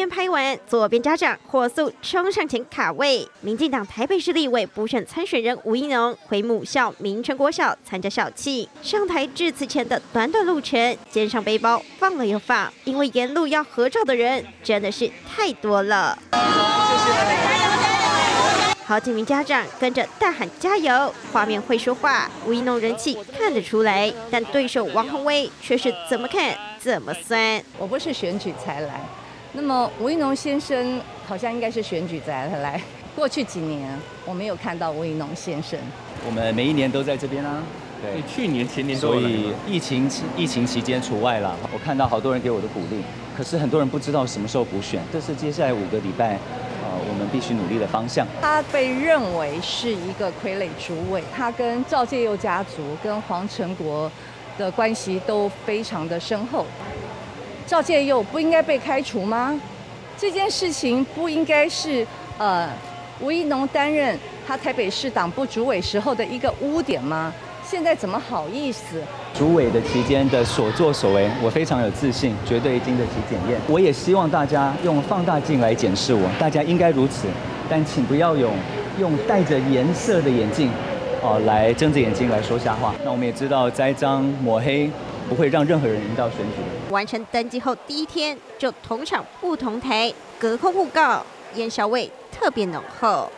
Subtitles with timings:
[0.00, 3.28] 边拍完，左边家长火速冲上前卡位。
[3.42, 16.18] 民进党台北市立委补选参选人吴怡农回母校明诚国小参加校庆，上台致辞前的短短路程，肩上背包放了又放，因为沿路要合照的人真的是太多了。
[16.32, 17.20] 谢谢。
[18.86, 22.30] 好几名家长跟着大喊加油，画面会说话。
[22.46, 27.62] 吴怡农人气看得出来，但对手王宏威却是怎么看怎么酸。
[27.78, 29.02] 我不是选举才来，
[29.52, 32.80] 那么吴怡农先生好像应该是选举才来。
[33.16, 33.88] 过去几年
[34.24, 35.78] 我没有看到吴怡农先生。
[36.26, 37.62] 我们每一年都在这边啊，
[38.00, 39.12] 对，去年前年都。
[39.12, 41.56] 所以疫情疫情期间除外了。
[41.72, 43.02] 我看到好多人给我的鼓励，
[43.36, 46.38] 可是很多人不知道什么时候补选，这是接下来五个礼拜。
[47.08, 48.26] 我们必须努力的方向。
[48.42, 54.10] 他被认为是一个傀儡主委，他跟赵介佑家族、跟黄成国
[54.58, 56.66] 的关系都非常的深厚。
[57.70, 59.56] 赵建佑不应该被开除吗？
[60.18, 62.04] 这件事情不应该是
[62.36, 62.68] 呃
[63.20, 67.32] 吴怡农担任他台北市党部主委时候的一个污点吗？
[67.64, 69.00] 现在怎么好意思？
[69.34, 73.56] 主委的期间的所作所为，我非常有自信，绝对经得起检验。
[73.68, 77.28] 我也希望大家用放大镜来检视我，大家应该如此，
[77.68, 78.52] 但请不要用
[78.98, 80.72] 用戴着颜色的眼镜，
[81.22, 82.92] 哦，来睁着眼睛来说瞎话。
[83.04, 84.90] 那我们也知道，栽赃抹黑
[85.28, 86.79] 不会让任何人赢到选举。
[86.90, 91.24] 完成登记后第一天就同场不同台，隔空互告，
[91.54, 93.30] 烟硝味特别浓厚。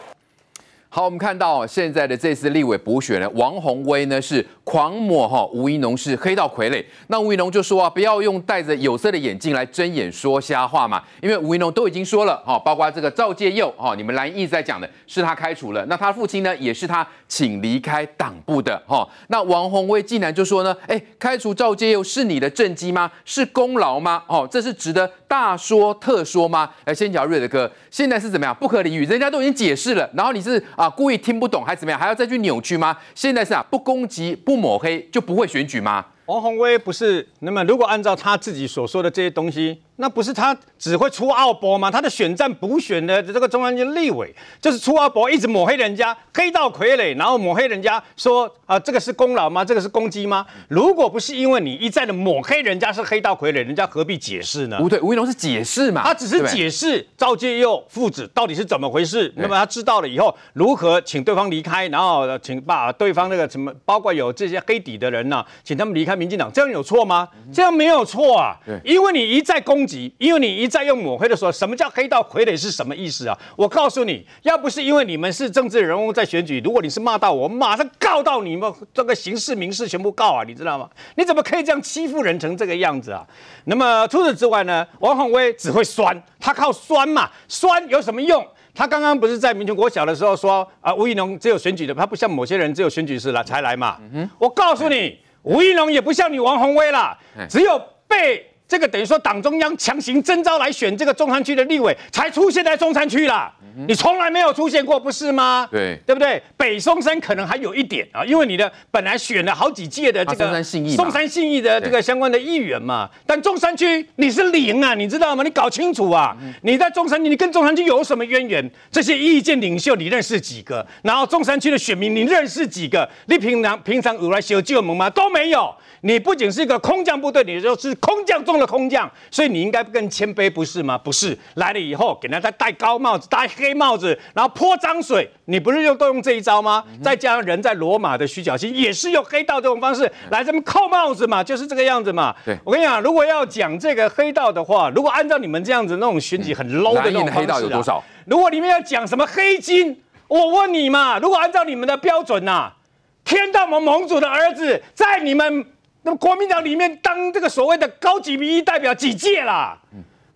[0.88, 23.10] 好，我们看到现在的这次立委补选呢，王宏威呢是狂抹哈吴怡农是黑道傀儡，那吴怡农就说啊，不要用戴着有色的眼镜来睁眼说瞎话嘛，因为吴怡农都已经说了哈，包括这个赵介佑哈，你们蓝营在讲的是他开除了，那他父亲呢也是他请离开党部的哈，那王宏威竟然就说呢，哎，开除赵介佑是你的政绩吗？
[23.24, 24.22] 是功劳吗？
[24.26, 26.70] 哦，这是值得大说特说吗？
[26.84, 28.54] 哎，先讲瑞的哥，现在是怎么样？
[28.54, 30.62] 不可理喻，人家都已经解释了，然后你是。
[30.76, 32.00] 啊，故意听不懂还怎么样？
[32.00, 32.96] 还要再去扭曲吗？
[33.14, 36.04] 现在是啊，不攻击、不 不抹黑就不会选举吗？
[36.26, 39.80] 王宏威不是，那么如果按照他自己所说的这些东西。
[39.96, 41.90] 那不是他只会出奥博吗？
[41.90, 49.64] 他的选战补选的这个中央军立委就是出奥博，一直抹黑人家黑道傀儡，然后抹黑人家说啊、呃，这个是功劳吗？
[49.64, 50.46] 这个是攻击吗？
[50.68, 54.78] 如果不是因为你一再的抹黑人家是黑道傀儡，人家何必解释呢？
[54.80, 59.32] 不对，吴一龙是解释嘛，他只是解释赵介佑父子到底是怎么回事。
[59.36, 67.28] 那么他知道了以后，如何请对方离开，然后请把对方那个什么，包括有这些黑底的人呢、啊，请他们离开民进党，这样有错吗？
[67.52, 70.14] 这样没有错啊，因为你一再攻击。
[70.18, 73.38] 因为你一再用抹黑的时候，什么叫黑道傀儡是什么意思啊？
[73.56, 80.88] 我告诉你，要不是因为你们是政治人物在选举，如果你是骂到我，马上告到你们这个刑事民事全部告啊，你知道吗？
[81.16, 83.26] 你怎么可以这样欺负人成这个样子啊？
[83.64, 84.86] 那么除此之外呢？
[85.00, 88.46] 王宏威只会酸，他靠酸嘛，酸有什么用？
[88.74, 93.98] 他刚刚不是在民权国小的时候说啊，吴怡农只有选举的，他不像某些人只有选举时来才来嘛。
[94.12, 98.51] 嗯、我告诉你，吴怡农也不像你王宏威啦，只有被。
[98.72, 103.52] 这个等于说党中央强行征召来选这个中山区的立委，才出现在中山区啦。
[103.86, 105.68] 你从来没有出现过，不是吗？
[105.70, 106.42] 对，对不对？
[106.56, 113.10] 北松山可能还有一点啊，因为你的本来选了好几届的这个松山信义，松山信义的这个相关的议员嘛。
[113.26, 115.42] 但中山区你是零啊，你知道吗？
[115.44, 116.34] 你搞清楚啊！
[116.62, 118.70] 你在中山区，你跟中山区有什么渊源？
[118.90, 120.86] 这些意见领袖你认识几个？
[121.02, 123.06] 然后中山区的选民你认识几个？
[123.26, 125.10] 你平常平常有来修旧盟吗？
[125.10, 125.74] 都没有。
[126.04, 130.96] 你不仅是一个空降部队，你就是空降中的空降，所以你应该更谦卑，不是吗？
[130.96, 136.84] 不是，来了以后给人家戴高帽子、戴黑帽子，然后泼脏水，你不是用都用这一招吗？
[136.88, 142.34] 嗯、再加上人在罗马的虚小心，也是用黑道这种方式来这么扣帽子嘛，就是这个样子嘛。
[142.44, 148.02] 对，我跟你讲，如果要讲这个黑道的话，如果按照你们这样子那种选举很 low 的那种方式、啊嗯、黑道有多少？
[148.26, 152.76] 如果你们要讲什么黑金，我问你嘛，如果按照你们的标准呐、啊，
[153.24, 155.66] 天道盟盟主的儿子在你们。
[156.02, 159.78] 那么国民党里面当这个所谓的高级民意代表几届啦？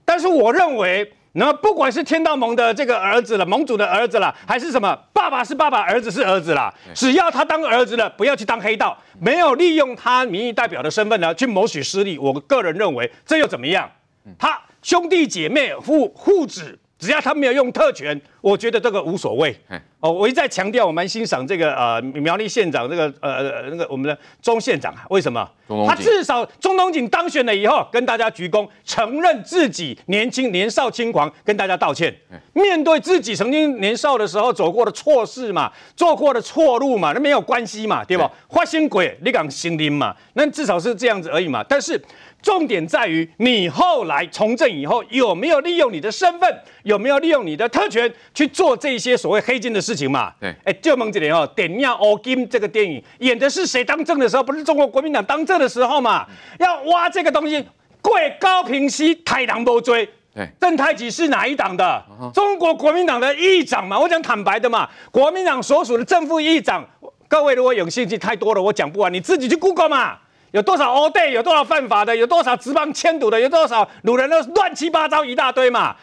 [0.05, 12.17] 但是我认为，那不管是天道盟的这个儿子了，盟主的儿子了，还是什么，爸爸是爸爸，儿子是儿子啦，只要他当儿子了，不要去当黑道，没有利用他民意代表的身份呢去谋取私利。
[12.19, 13.91] 我个人认为，这又怎么样？
[14.39, 19.53] 他兄弟姐妹父父子，只要他没有用特权，我觉得这个无所谓。
[19.99, 25.45] 哦，我一再强调，我蛮欣赏这个呃苗栗县长这个呃那个我们的钟县长啊，为什么？
[25.85, 32.15] 他至少钟东锦当选了以后，跟大家鞠躬，承认自己年轻年少轻狂，跟大家道歉。
[32.53, 38.31] 面对自己曾经年少的时候走过的错事嘛，做过的错路嘛，那没有关系嘛，对吧？
[38.47, 40.15] 花心鬼，你敢心灵嘛？
[40.35, 41.65] 那至少是这样子而已嘛。
[41.69, 42.01] 但是。
[42.43, 46.49] 重点在于你后来从政以后有没有利用你的身份，
[46.85, 50.31] 有没有利用你的特权去做这些所谓黑金的事情嘛？
[50.39, 54.43] 对，哎，就问一点哦，《电影黑金》这个电影演的是谁当政的时候？
[54.43, 56.27] 不是中国国民党当政的时候嘛？
[56.59, 57.67] 要挖这个东西，
[58.03, 60.07] 贵高平息太郎不追。
[60.35, 62.05] 对，郑太吉是哪一党的？
[62.35, 63.99] 中国国民党的议长嘛？
[63.99, 66.87] 我讲坦白的嘛，国民党所属的正副议长，
[67.27, 70.19] 各位如果有兴趣太多了，我讲不完，你自己去 Google 嘛。
[70.53, 75.95] 有多少 all day，有多少犯法的，有多少职棒牵赌的，有多少掳人的乱七八糟一大堆嘛？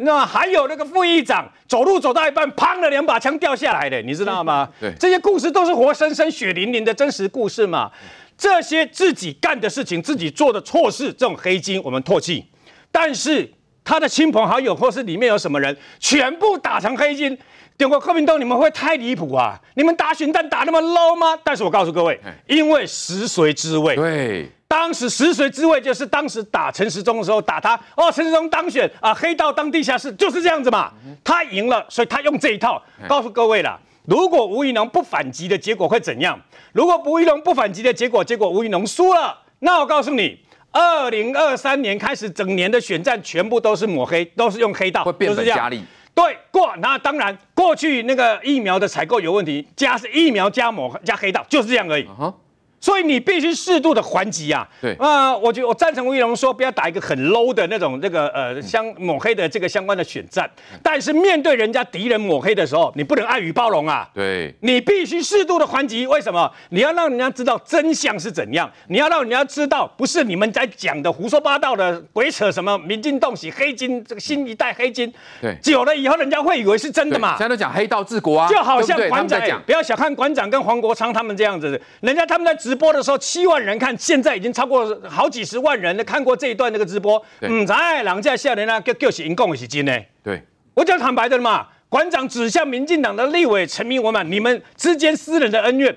[0.00, 4.68] 那还有那个副议长走路走到一半，砰的两把枪掉下来的，你知道吗？
[4.80, 7.90] 对，这些故事都是活生生、血淋淋的真实故事嘛。
[8.36, 12.44] 这些自己干的事情、自己做的错事，这种黑金我们唾弃，
[12.92, 13.52] 但是
[13.82, 17.36] 他的亲朋好友或是里面有什么人，全部打成黑金。
[17.76, 19.60] 中国国民党，你们会太离谱啊！
[19.74, 21.38] 你们打选战打那么 low 吗？
[21.44, 23.94] 但是我告诉各位，因为食髓知味。
[23.94, 30.92] 对，当时食髓知味就是当时打陈时中的时候打他哦，陈时中当选啊，黑道当地下室就是这样子嘛。
[31.24, 33.80] 他赢了，所以他用这一套告诉各位了。
[34.04, 36.38] 如果吴怡农不反击的结果会怎样？
[36.72, 40.38] 如果吴怡农不反击的结果，结果吴怡农输了，那我告诉你，
[40.70, 45.82] 二零二三年开始整年的选战全部都是抹黑，都是用黑道，会变本加厉。
[46.14, 52.04] 对，过，那当然，过去那个疫苗的采购有问题，加是疫苗加抹加黑道，就是这样而已。
[52.04, 52.34] Uh huh.
[52.80, 54.66] 所以你必须适度的还击啊！
[54.80, 60.48] 对啊、呃，我觉我赞成吴玉龙说，不要打一个很 low 的那种那个呃相抹黑的这个相关的选战。
[60.80, 64.08] 但是面对人家敌人抹黑的时候，你不能爱与包容啊！
[64.14, 66.06] 对，你必须适度的还击。
[66.06, 66.48] 为什么？
[66.68, 75.12] 你要让人家知道真相是怎样，你要让人家知道不是你们在讲的胡说八道的鬼扯什么民进党洗黑金，这个新一代黑金。
[75.40, 77.30] 对，久了以后人家会以为是真的嘛？
[77.30, 82.67] 现在都讲黑道治国啊，就好像馆长，不要小看馆长跟黄国昌他们这样子，人家他们在。
[82.68, 86.04] 直播的时候七万人看，现在已经超过好几十万人了。
[86.04, 90.04] 看过这一段那个直播，嗯，在人家下人呢，叫叫是因共的是真的。
[90.22, 90.42] 对，
[90.74, 95.96] 我讲坦白的嘛，馆长指向民进党的立委陈明文嘛，你们之间私人的恩怨，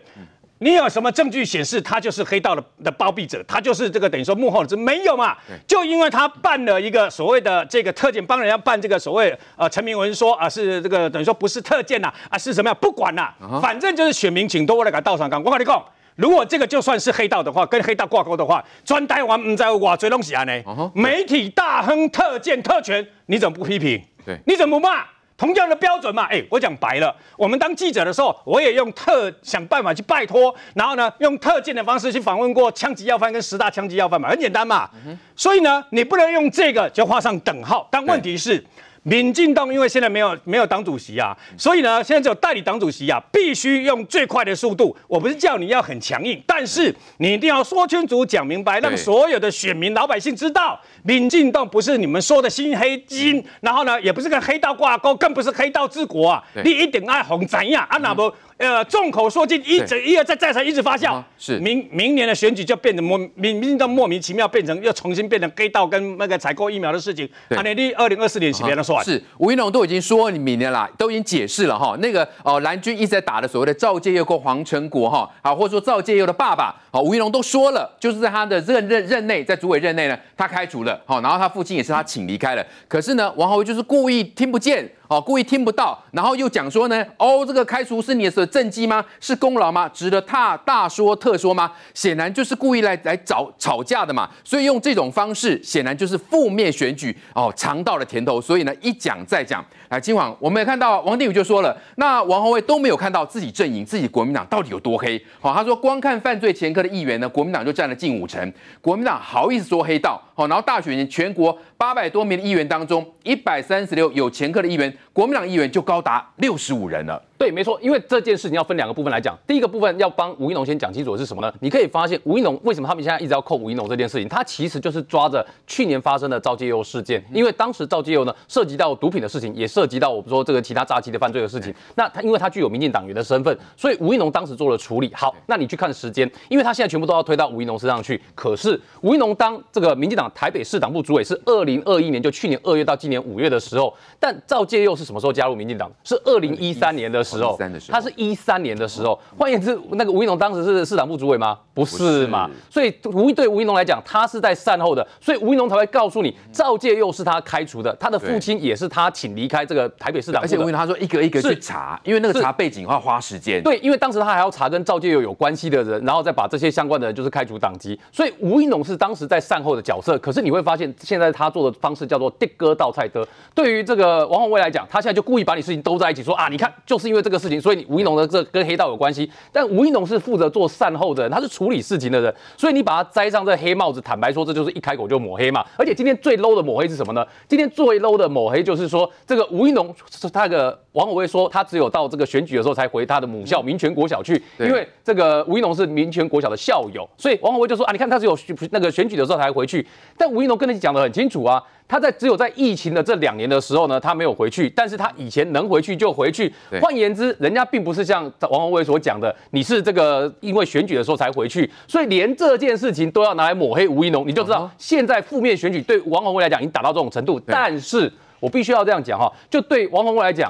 [0.59, 4.77] 你有什么证据显示他就是黑道的的包庇者，他就是这个等于说幕后的？
[4.77, 5.35] 没有嘛？
[5.67, 12.73] 就因为他办了一个所谓的这个特检，帮人家办这个所谓呃陈明文说啊是这个等于说不是特检呐啊是什么呀？
[12.79, 15.83] 不管啦，反正就是选民请多我来给道上讲，我跟你讲。
[16.21, 20.91] 如果这个就算是黑道的话，跟黑道挂钩的话，专台湾唔在我追东西啊呢？Uh huh.
[20.93, 23.99] 媒体大亨特见特权，你怎么不批评？
[24.23, 25.03] 对，你怎么不骂？
[25.35, 26.27] 同样的标准嘛。
[26.29, 34.87] 哎，我讲白了，我们当记者的时候，我也用特想办法去拜托，然后呢，用特见的方式去访问过枪击要犯跟十大枪击要犯嘛，很简单嘛。
[35.07, 35.17] Uh.
[35.35, 37.87] 所以呢，你不能用这个就画上等号。
[37.89, 38.63] 但问题是。
[39.03, 44.95] 民进党因为现在没有没有党主席啊，所以呢，现在只有代理党主席啊，必须用最快的速度。
[45.07, 56.43] 我不是叫你要很强硬，但是你一定要说清楚、讲明白，让所有的选民、老百姓知道，民进党不是你们说的新黑金，然后呢，也不是跟黑道挂钩，更不是黑道治国啊。
[56.63, 57.97] 你一定爱红怎样啊？
[57.97, 58.31] 那不。
[58.61, 67.27] 呃，众口铄金，一直一而再再三一直发酵，是明明年的选举就变得莫明明到莫名其妙变成又重新变成黑道跟那个采购疫苗的事情。
[67.49, 71.97] 啊，你你二零二四年是别人说是吴云龙都已经说你明年啦，都已经解释了哈。
[71.99, 82.63] 那个哦，蓝军一直在打的所谓的赵介佑或黄成国哈，好，或者说赵介佑的爸爸，好，吴云龙都说了，就是在他的任任任内，在主委任内呢，他开除了，好，然后他父亲也是他请离开了。
[82.87, 84.87] 可是呢，王浩威就是故意听不见。
[85.11, 89.03] 哦，故意听不到，然后又讲说呢，哦，这个开除是你的政绩吗？
[89.19, 89.89] 是功劳吗？
[89.89, 91.69] 值得他大说特说吗？
[91.93, 94.29] 显然就是故意来来找吵架的嘛。
[94.41, 98.39] 所以用这种方式，显然就是负面选举哦，尝到了甜头。
[98.39, 99.61] 所以呢，一讲再讲。
[99.89, 105.21] 来，今晚我们也看到王定宇就说了，那王鸿薇都没有看到自己阵营、自己国民党到底有多黑。
[105.41, 108.53] 好，他说光看犯罪前科的议员呢，国民党就占了近五成。
[108.79, 110.21] 国民党好意思说黑道？
[110.33, 114.97] 好，然后大选全国八百多名的议员当中，一百三十六有前科的议员。
[115.13, 117.21] 国民党议员就高达六十五人了。
[117.41, 119.35] 对，没错，因为这件事情要分两个部分来讲。
[119.47, 121.51] 第一个部分要帮吴一农先讲清楚的是什么呢？
[121.59, 131.73] 你可以发现吴一农为什么他们现在一直要扣吴一农这件事情，他其实就是抓着去年发生的赵介佑事件，因为当时赵介佑呢涉及到毒品的事情，也涉及到我们说这个其他诈欺的犯罪的事情。
[131.95, 135.11] 那他因为他具有民进党员的身份，所以吴一农当时做了处理。
[135.15, 138.21] 好，那你去看时间，因为他现在全部都要推到吴一农身上去。
[138.35, 145.91] 可是吴一农当这个民进党台北市党部主委是二零二一年，就去年二月到今年五月的时候，但赵介佑是什么时候加入民进党？
[146.03, 147.57] 是二零一三年的时候，
[147.89, 149.19] 他是一三年的时候。
[149.37, 151.57] 换言之，那个吴一农当时是市党部主委吗？
[151.73, 152.49] 不是嘛？
[152.69, 160.41] 所以吴对吴一农来讲，他是在善后的，所以吴一农才会告诉你，赵介佑是他开除的，他的父亲也是他请离开这个台北市长。
[160.41, 163.63] 而且吴一农他说一个一个去查，因为那个查背景要花时间。
[163.63, 167.99] 对，因为当时他还要查跟赵介佑有关系的人，然后再把这些相关的人就是开除党籍。
[168.11, 170.17] 所以吴一农是当时在善后的角色。
[170.19, 173.25] 可是你会发现，现在他做的方式叫做“的哥倒菜的”。
[173.55, 179.29] 对于这个王宏威来讲，他现在就故意把你事情兜在一起，说啊，你看就是因为这个事情，所以你吴一农的这跟黑道有关系。
[179.51, 185.65] 但吴一农是负责做善后的人，他是处理事情的人，所以你把他摘上这黑帽子，坦白说，这就是一开口就抹黑嘛。
[185.77, 187.25] 而且今天最 low 的抹黑是什么呢？
[187.47, 198.37] 今天最 low 的抹黑就是说，这个吴一农是他的王鸿薇说，他只有到这个选举的时候才回他的母校民权国小去，因为这个吴一农是民权国小的校友，所以王鸿薇就说啊，你看他只有
[198.71, 199.85] 那个选举的时候才回去。
[200.17, 201.61] 但吴一农跟你讲的很清楚啊。
[201.91, 206.49] 他在只有在疫情的这两年的时候呢，他没有回去，但是他以前能回去就回去。
[206.81, 217.37] 换言之，人家并不是像王宏威所讲的，你是这个因为选举的时候才回去，所以连这件事情都要拿来抹黑吴怡农，你就知道现在负面选举对王宏威来讲已经打到这种程度。
[217.45, 220.49] 但是我必须要这样讲哈，就对王宏威来讲。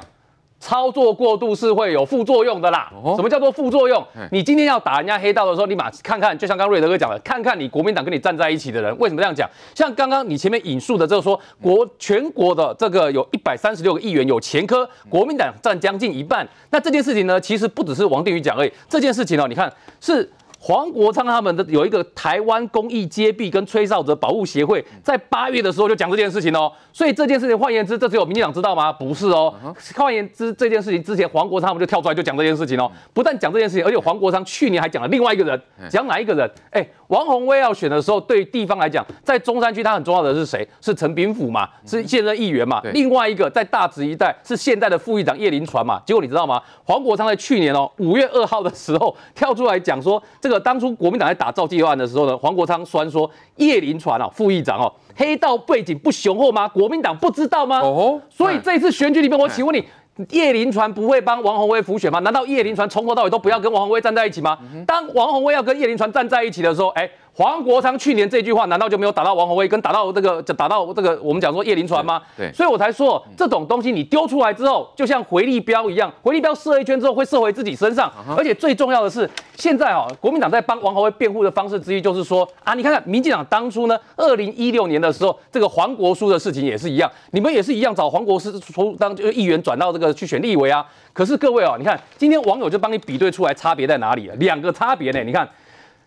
[0.62, 2.89] 操作过度是会有副作用的啦。
[3.15, 4.01] 什么叫做副作用？
[4.32, 9.50] 你今天要打人家黑道的时候，你马看看，就像刚瑞德哥讲的，看看你国民党跟你站在一起的人为什么这样讲？
[9.74, 16.48] 像刚刚你前面引述的，就是说国全国的这个有一百三十六个议员有前科，国民党占将近一半。
[16.70, 18.72] 那这件事情呢，其实不只是王定宇讲而已。
[18.88, 20.32] 这件事情哦，你看是。
[20.63, 28.94] 黄国昌他们的有一个台湾公益接臂跟吹哨者保护协会，在八月的时候就讲这件事情哦，所以这件事情换言之，这只有民进党知道吗？
[28.94, 29.51] 不是哦，
[29.96, 36.48] 换言之，这件事情之前黄国昌他们就跳出来就讲这件事情哦，不但讲这件事情，而且黄国昌去年还讲了另外一个人，讲哪一个人？
[36.70, 40.65] 哎，王宏威要选的时候，对地方来讲，在中山区他很重要的是谁？
[40.80, 42.82] 是陈炳甫嘛，是现任议员嘛。
[42.94, 46.01] 另外一个在大直一带是现在的副议长叶林传嘛。
[46.06, 46.62] 结果你知道吗？
[46.86, 50.62] 黄国昌在去年哦五月二号的时候跳出来讲说这个。
[50.62, 56.65] 当初国民党在打造计划案的时候呢，黄国昌虽然说叶林传啊，副议长哦，黑道背景不雄厚吗？
[56.68, 57.80] 国民党不知道吗？
[57.80, 59.84] 哦，所以这一次选举里面，我请问你，
[60.30, 62.20] 叶灵传不会帮王宏威辅选吗？
[62.20, 64.58] 难道叶灵传从头到尾都不要跟王宏威站在一起吗？
[64.86, 67.10] 当王宏威要跟叶灵传站在一起的时候，哎。
[67.33, 72.21] 黄国昌去年这句话难道就没有打到王宏威，跟打到这个，打到这个我们讲说叶林传吗？
[72.38, 78.11] 对，所以我才说这种东西你丢出来之后，就像回力镖一样，回力镖射一圈之后会射回自己身上。
[78.38, 88.51] 而且最重要的是，现在啊，国民党在帮王宏威辩护的方式之一就是说啊，你看看民进党当初呢，二零一六年的时候，这个黄国书的事情也是一样，你们也是一样找黄国书
[89.00, 90.85] 当这个议员转到这个去选立委啊。
[91.13, 95.23] 可是各位啊，你看今天网友就帮你比对出来差别在哪里了，两个差别呢？
[95.23, 95.50] 你看。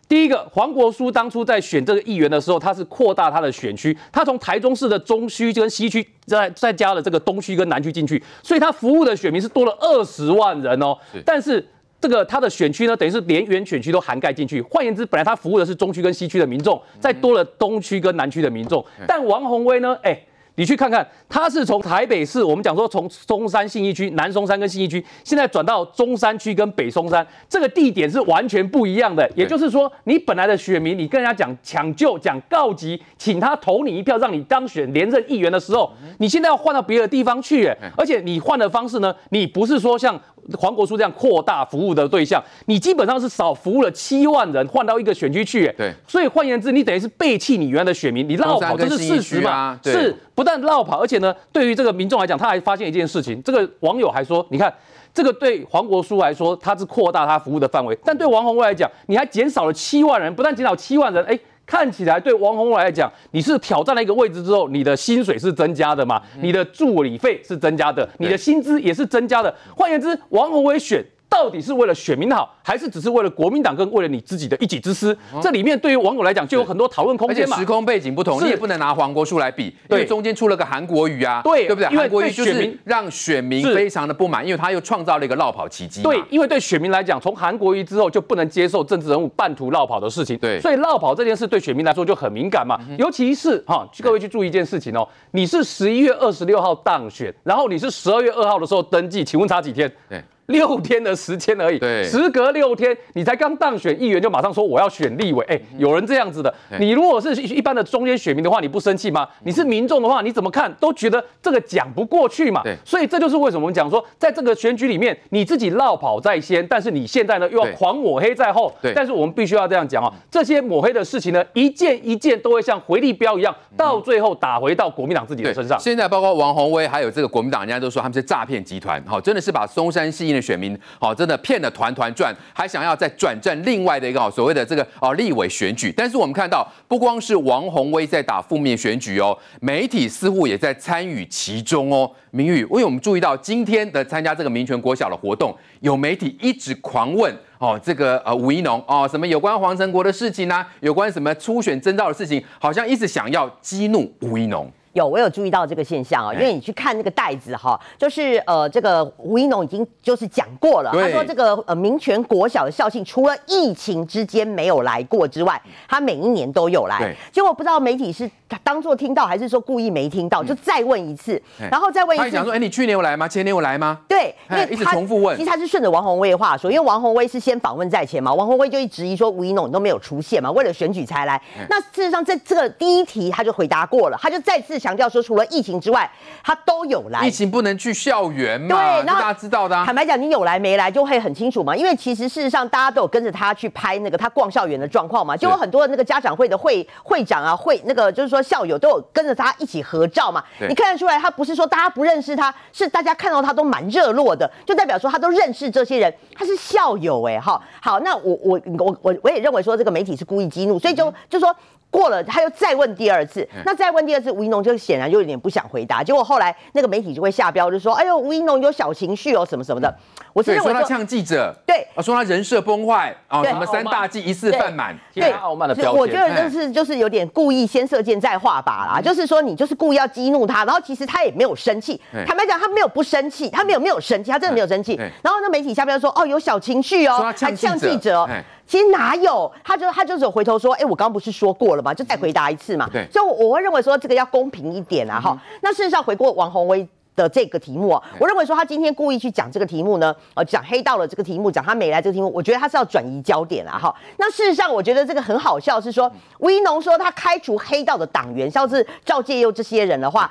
[0.09, 10.97] 第一个，黄国书当初在选这个议员的时候，他是扩大他的选区，他从台中市的中区跟西区再再加了这个东区跟南区进去，所以他服务的选民是多了二十万人哦。
[11.25, 11.67] 但是
[12.01, 14.61] 这个他的选区呢，等于是连原选区都涵盖进去。
[14.63, 18.85] 换言之，本来他服务的是中区跟西区的民众，再多了东区跟南区的民众。
[19.07, 20.21] 但王宏威呢，哎。
[20.57, 29.29] 你去看看，他是从台北市，我们讲说从中山信义区、南松山跟信义区，现在转到中山区跟北松山，这个地点是完全不一样的。
[29.35, 40.21] 也就是说，你本来的选民，你跟人家讲抢救、讲告急，请他投你一票，让你当选连任议员的时候，你现在要换到别的地方去，而且你换的方式呢，你不是说像。
[40.59, 45.73] 黄国书这样扩大服务的对象，你基本上是少服务了七万人，换到一个选区去。
[45.77, 49.79] 对，所以换言之，你等于是背弃你原来的选民，你绕跑，这是事实嘛？
[49.83, 54.73] 是，不但绕跑，而且呢，对于这个民众来讲，他还发现一件事情，这个网友还说，你看
[55.13, 61.39] 这个对黄国书来说，他是扩大他服务的范围，但对王宏威来讲，你还减少了七万人，不但减少七万人，哎。
[61.67, 66.21] 看起来对王宏伟来讲，你是挑战了一个位置之后，你的薪水是增加的嘛？
[66.41, 69.55] 你的助理费是增加的，你的薪资也是增加的。
[69.77, 71.05] 换言之，王宏伟选。
[71.35, 75.17] 到底是为了选民好，还是只是为了国民党跟为了你自己的一己之私？
[75.43, 77.57] 这里面对于网友来讲就有很多讨论空间嘛。
[77.57, 81.89] 而且时空背景不同，你也不能拿黄国书来比，因为中间出了个韩国瑜啊，对，对不对？
[81.89, 86.03] 韩国瑜就是让选民非常的不满，因为他又创造了一个落跑奇迹。
[86.03, 90.39] 对，因为对选民来讲，从韩国瑜之后就不能接受政治人物半途落跑的事情。
[90.39, 92.79] 对，所以落跑这件事对选民来说就很敏感嘛。
[92.97, 99.93] 尤其是哈，各位去注意一件事情哦，你是十一月二十六号当选，然后你是十二月二号的时候登记，请问差几天？
[100.09, 100.23] 对。
[100.47, 106.53] 六天的时间而已，对，时隔六天，你才刚当选议员就马上说我要选立委，哎，有人这样子的。
[106.79, 109.27] 你如果是一般的中间选民的话，你不生气吗？
[109.45, 112.63] 你是民众的话，你怎么看都觉得这个讲不过去嘛。
[112.63, 118.71] 对，所以这就是为什么我们讲说，在这个选举里面，你自己落跑在先，但是你现在呢又要狂抹黑在后。
[118.83, 125.79] 对，但是我们必须要这样讲啊，这些抹黑的事情呢，一件一件都会像回力镖一样，到最后打回到国民党自己的身上。
[125.79, 131.15] 现在包括王宏威还有这个国民党，人家都说他们是诈骗集团，好，真的是把松山信义的选民，好。
[131.15, 135.95] 真的骗得团团转，还想要再转战另外的一个所谓的这个哦立委选举。
[135.97, 142.11] 但是我们看到，不光是王宏威在打负面选举哦，媒体似乎也在参与其中哦。
[142.33, 154.69] 明玉，因为我们注意到今天的参加这个民权国小的活动，有媒体一直狂问哦，这个呃吴怡农哦，什么有关黄成国的事情啊，有关什么初选征兆的事情，好像一直想要激怒吴怡农。
[154.95, 167.15] 有，我有注意到这个现象啊，因为你去看那个袋子哈，就是呃，这个吴怡农已经就是讲过了，他说这个呃民权国小的校庆，除了疫情之间没有来过之外，他每一年都有来。
[167.33, 168.31] 结果不知道媒体是
[168.63, 172.25] 当做听到，还是说故意没听到，就再问一次，然后再问一次。
[172.25, 173.27] 他讲说，哎，你去年有来吗？
[173.27, 173.99] 前年有来吗？
[174.09, 175.37] 对，因为一直重复问。
[175.37, 181.41] 其实他是顺着王宏威的话说，因为王宏威是先访问在前嘛，王宏威就一直疑说吴怡农你都没有出现嘛，为了选举才来。
[181.69, 186.11] 那事实上在这个第一题他就回答过了，他就再次强调说，除了疫情之外，
[186.43, 187.27] 他都有来。
[187.27, 188.77] 疫情不能去校园嘛？
[188.77, 189.87] 对，那大家知道的、啊。
[189.87, 191.75] 坦白讲，你有来没来就会很清楚嘛。
[191.75, 195.35] 因为其实事实上，大家都有跟着他去拍那个他逛校园的状况嘛。
[195.35, 200.45] 就有很多的那个家长会的会会长啊，会那个就是说校友都有跟着他一起合照嘛。
[200.69, 207.41] 你看得出来，他不是说大家不认识他，是大家看到他都蛮热络的，就代表说他都认识这些人，他是校友哎、欸。
[207.41, 211.57] 好，好，那我我我我我也认为说这个媒体是故意激怒，所以就就说。
[211.95, 216.03] 过了，他又再问第二次，那再问第二次，吴一农就显然就有点不想回答。
[216.03, 219.95] 结果后来那个媒体就会下标，就说：“哎呦，吴一农有小情绪哦，什么什么的。”
[220.35, 226.01] 我是认为说，说他呛记者，对，啊，说他人设崩坏啊，什么三大忌一次犯满，对，傲慢的标签。
[226.01, 232.01] 我觉得就是就是有点故意先射箭再画靶啦，就是说你就是故意要激怒他，然后其实他也没有生气。
[232.27, 234.97] 坦白讲，他没有不生气，他没有没有生气，他真的没有生气。
[235.23, 238.29] 然后那媒体下面说：“哦，有小情绪哦，还呛记者。”
[238.67, 239.53] 其实哪有？
[239.63, 241.93] 他就他就只有回头说，哎、欸，我刚刚不是说过了吗？
[241.93, 242.89] 就再回答一次嘛。
[242.91, 245.21] 对，所以我会认为说这个要公平一点啊。
[245.21, 253.79] 哈、嗯，那事实上回过王鸿薇的这个题目啊，我认为说他今天故意去讲这个题目呢，呃，讲黑道的这个题目，讲他没来这个题目，我觉得他是要转移焦点啊。
[253.79, 260.31] 哈，那事实上我觉得这个很好笑，是说吴怡农说他开除黑道的党员，像是赵介佑这些人的话，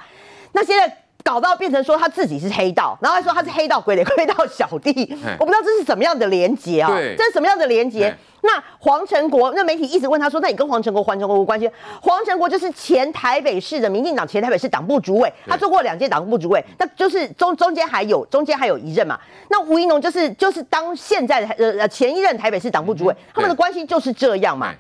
[0.51, 1.02] 那现在。
[1.23, 4.91] 搞到变成说他自己是黑道，然后还说他是黑道傀儡、黑道小弟，
[5.39, 6.91] 我不知道这是什么样的连结啊？
[6.91, 8.13] 对，这是什么样的连结？
[8.41, 11.71] 那黄成国，那媒体一直问他说，那你跟黄成国、黄成国有关系？
[12.01, 19.17] 黄成国就是前台北市的民进党前台北市党部主委，他做过两届党部主委，那就是中中间还有中间还有一任嘛。
[19.49, 24.73] 那吴怡农就是就是当现在的呃呃前一任台北市党部主委，他们的关系就是这样嘛。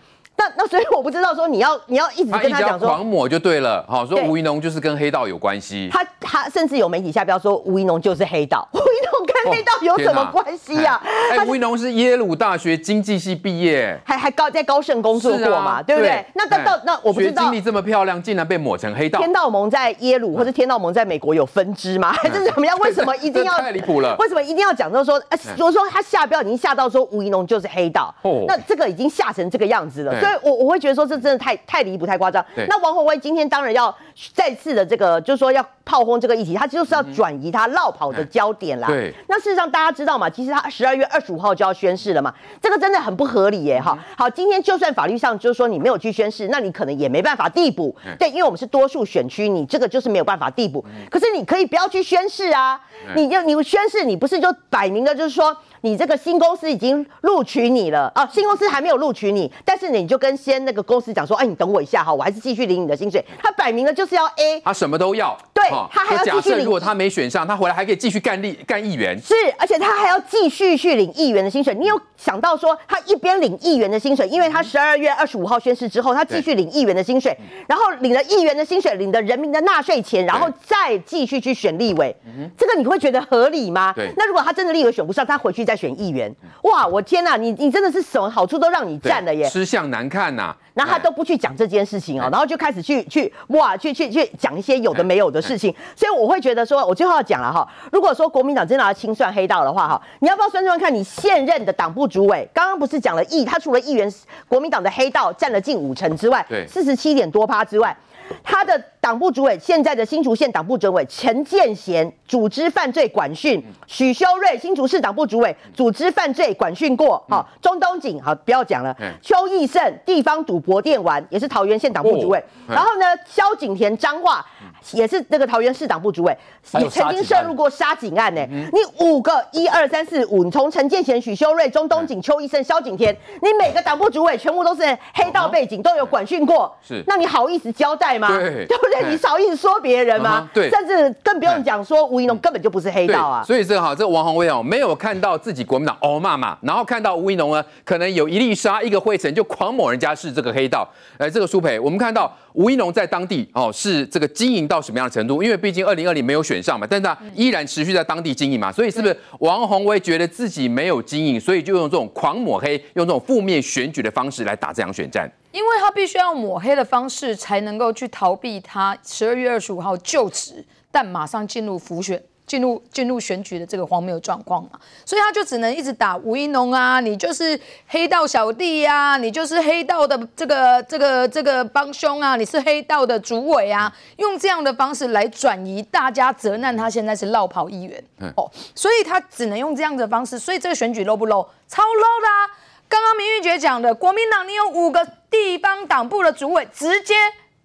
[0.43, 5.89] 那那所以我不知道说你要你要一直跟他讲说狂抹就对了，好说吴怡农就是跟黑道有关系。
[5.91, 11.01] 他他甚至有媒体下标说吴怡农就是黑道， 吴怡农跟黑道有什么关系呀？
[11.31, 16.25] 哎，吴怡农是耶鲁大学经济系毕业，还还高在高盛工作过嘛，对不对？
[16.35, 19.19] 那到到那我不知道，学经历这么漂亮，竟然被抹成黑道。
[19.19, 22.11] 天道盟在耶鲁或者天道盟在美国有分支吗？
[22.13, 22.77] 还是怎么样？
[22.79, 24.15] 为什么一定要 太离谱了？
[24.19, 28.13] 为什么一定要讲到说，哎，如果说他下标已经下到说吴怡农就是黑道，
[28.47, 31.03] 那这个已经吓成这个样子了，所以我我会觉得说。
[31.03, 32.43] 这真的太太离谱、太夸张。
[32.69, 33.93] 那王宏威今天当然要
[34.33, 38.87] 再次的这个，就是说要炮轰这个议题，他就是要转移他绕跑的焦点啦。
[38.87, 39.13] 对。
[39.27, 43.79] 那事实上大家知道嘛，其实他十二月二十五号就要宣誓了嘛，这个真的很不合理耶。
[43.81, 47.95] 哈，好，今天就算法律上就是说你没有去宣誓，那你可能也没办法递补。
[48.17, 50.83] 对，因为我们是多数选区，你这个就是没有办法递补。
[51.09, 52.79] 可是你可以不要去宣誓啊，
[53.15, 55.55] 你就你宣誓，你不是就摆明了就是说。
[55.85, 63.21] 你这个新公司已经录取你了啊，新公司还没有录取你，但是你就跟先那个公司讲说，哎，你等我一下哈，我还是继续领你的薪水。
[63.37, 66.41] 他摆明了就是要 A，他什么都要，对，他还要继续领。
[66.41, 71.73] 假设如果他没选上，他回来还可以继续干立干议员，是，而且他还要继续去领议员的薪水。
[71.75, 77.35] 你有想到说，他一边领议员的薪水，因为他十二月二十五号宣誓之后，他继续领议员的薪水，
[77.67, 82.15] 然后领了议员的薪水，领的人民的纳税钱，然后再继续去选立委，
[82.57, 83.93] 这个你会觉得合理吗？
[83.93, 86.33] 对，那如果他真的立委选不上，他回去再选议员。
[86.63, 90.57] 哇，我天呐，你你真的是什么好处都让你占了耶，吃相难看呐、啊。
[90.73, 95.62] 然后他都不去讲这件事情哦，然后就开始去去哇，去去去讲一些有的没有的事情。
[95.95, 104.11] 所以我会觉得说，我最后要讲了哈，如果说国民党真的要清算黑道的话哈，你要不要算算看你现任的党部主委，刚刚不是讲了议，他除了议员
[104.47, 107.95] 国民党的黑道占了近五成之外，对，四十七点多趴之外，
[108.43, 124.45] 他的党部主委，现在的新竹县党部主委陈建贤组织犯罪管训，许修睿新竹市党部主委组织犯罪管训过，好，中东锦好不要讲了，邱义胜地方赌博电玩也是桃园县党部主委，然后呢，萧景田彰化
[124.93, 126.37] 也是那个桃园市党部主委，
[126.79, 128.41] 也曾经涉入过杀警案呢。
[128.49, 138.29] 你五个一二三四五，你从陈建贤、许修睿、中东锦、邱义胜、萧景田，你每个党部主委全部都是黑道背景，都有管训过，是，那你好意思交代吗？
[138.29, 138.92] 对， 对不对？
[139.09, 140.49] 你少意思说别人吗？
[140.53, 143.43] 对，甚至更不用讲说吴怡农根本就不是黑道啊。
[143.43, 150.87] 所以这个哈，这个王宏威哦，没有看到自己国民党哦骂骂，然后看到吴怡农呢，可能有一粒沙一个灰尘就狂抹人家是这个黑道。
[151.17, 155.41] 哎，这个苏培，我们看到吴怡农在当地哦是这个经营到什么样的程度？
[155.41, 165.31] 因为毕竟二零二零没有选上嘛，但是他依然持续在当地经营嘛，所以是不是王宏威觉得自己没有经营，所以就用这种狂抹黑，用这种负面选举的方式来打这场选战？
[165.53, 174.71] 因为他必须要抹黑的方式，才能够去逃避他十二月二十五号就职，但马上进入浮选、进入进入选举的这个荒谬状况嘛，
[175.05, 188.03] 所以他就只能一直打吴怡农啊，你就是黑道小弟呀、啊，你就是黑道的这个这个这个帮凶啊，你是黑道的主委啊，用这样的方式来转移大家责难他现在是落跑议员
[188.35, 191.47] 哦，所以他只能用这样的方式，所以这个选举 low 不 low？
[191.67, 192.62] 超 low 的啊！
[192.93, 195.03] 刚刚明玉姐讲的，国民党你有五个。
[195.33, 197.15] 地方党部的主委直接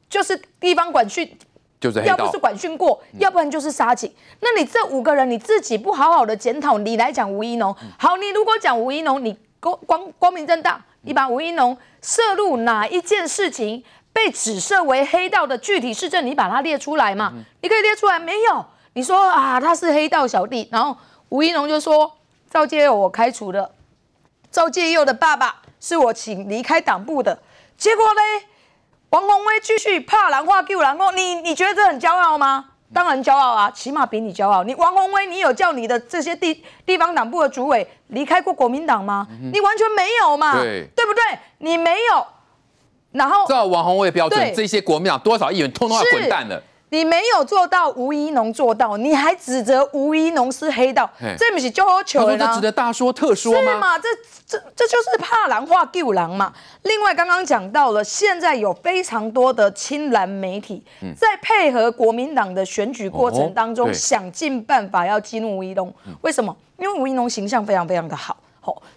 [0.09, 1.31] 就是地方管训，
[1.79, 4.11] 就是要不是管训过，要不然就是杀警。
[4.41, 17.35] 那你这五个人你自己不好好的检讨，你来讲吴一农，好，你如果讲吴一农，你光光光明正大，你把吴一农涉入哪一件事情被指涉为黑道的具体事证，你把它列出来嘛？
[17.61, 18.65] 你可以列出来没有？
[18.95, 20.97] 你说啊，他是黑道小弟，然后
[21.29, 22.11] 吴一农就说
[22.49, 23.71] 赵介佑我开除了，
[24.51, 27.39] 赵介佑的爸爸是我请离开党部的。
[27.77, 28.21] 结果呢？
[29.11, 32.67] 王宏威继续怕兰花救人哦，你你觉得这很骄傲吗？
[32.93, 34.63] 当然骄傲啊，起码比你骄傲。
[34.65, 39.27] 你王宏威，你有叫你的这些地地方党部的主委离开过国民党吗？
[39.31, 41.23] 嗯、你完全没有嘛，对，对不对？
[41.59, 42.27] 你没有。
[43.13, 46.63] 然后照王鸿薇标准，这些国民党多少议员通通要滚蛋了。
[46.91, 52.37] 你没有做到吴怡农做到，你还指责吴怡农是黑道，这不是就好糗了？
[52.39, 53.73] 这值得大说特说吗？
[53.73, 53.99] 是吗？
[53.99, 54.09] 这
[54.47, 56.53] 这这就是怕狼化救狼嘛。
[56.83, 60.83] 另外，刚刚讲到了，现在有非常多的亲蓝媒体
[61.17, 65.93] 在配合国民党的选举过程当中，想尽办法要激怒吴怡农。
[66.23, 66.57] 为什么？
[66.79, 68.37] 因为吴怡农形象非常非常的好。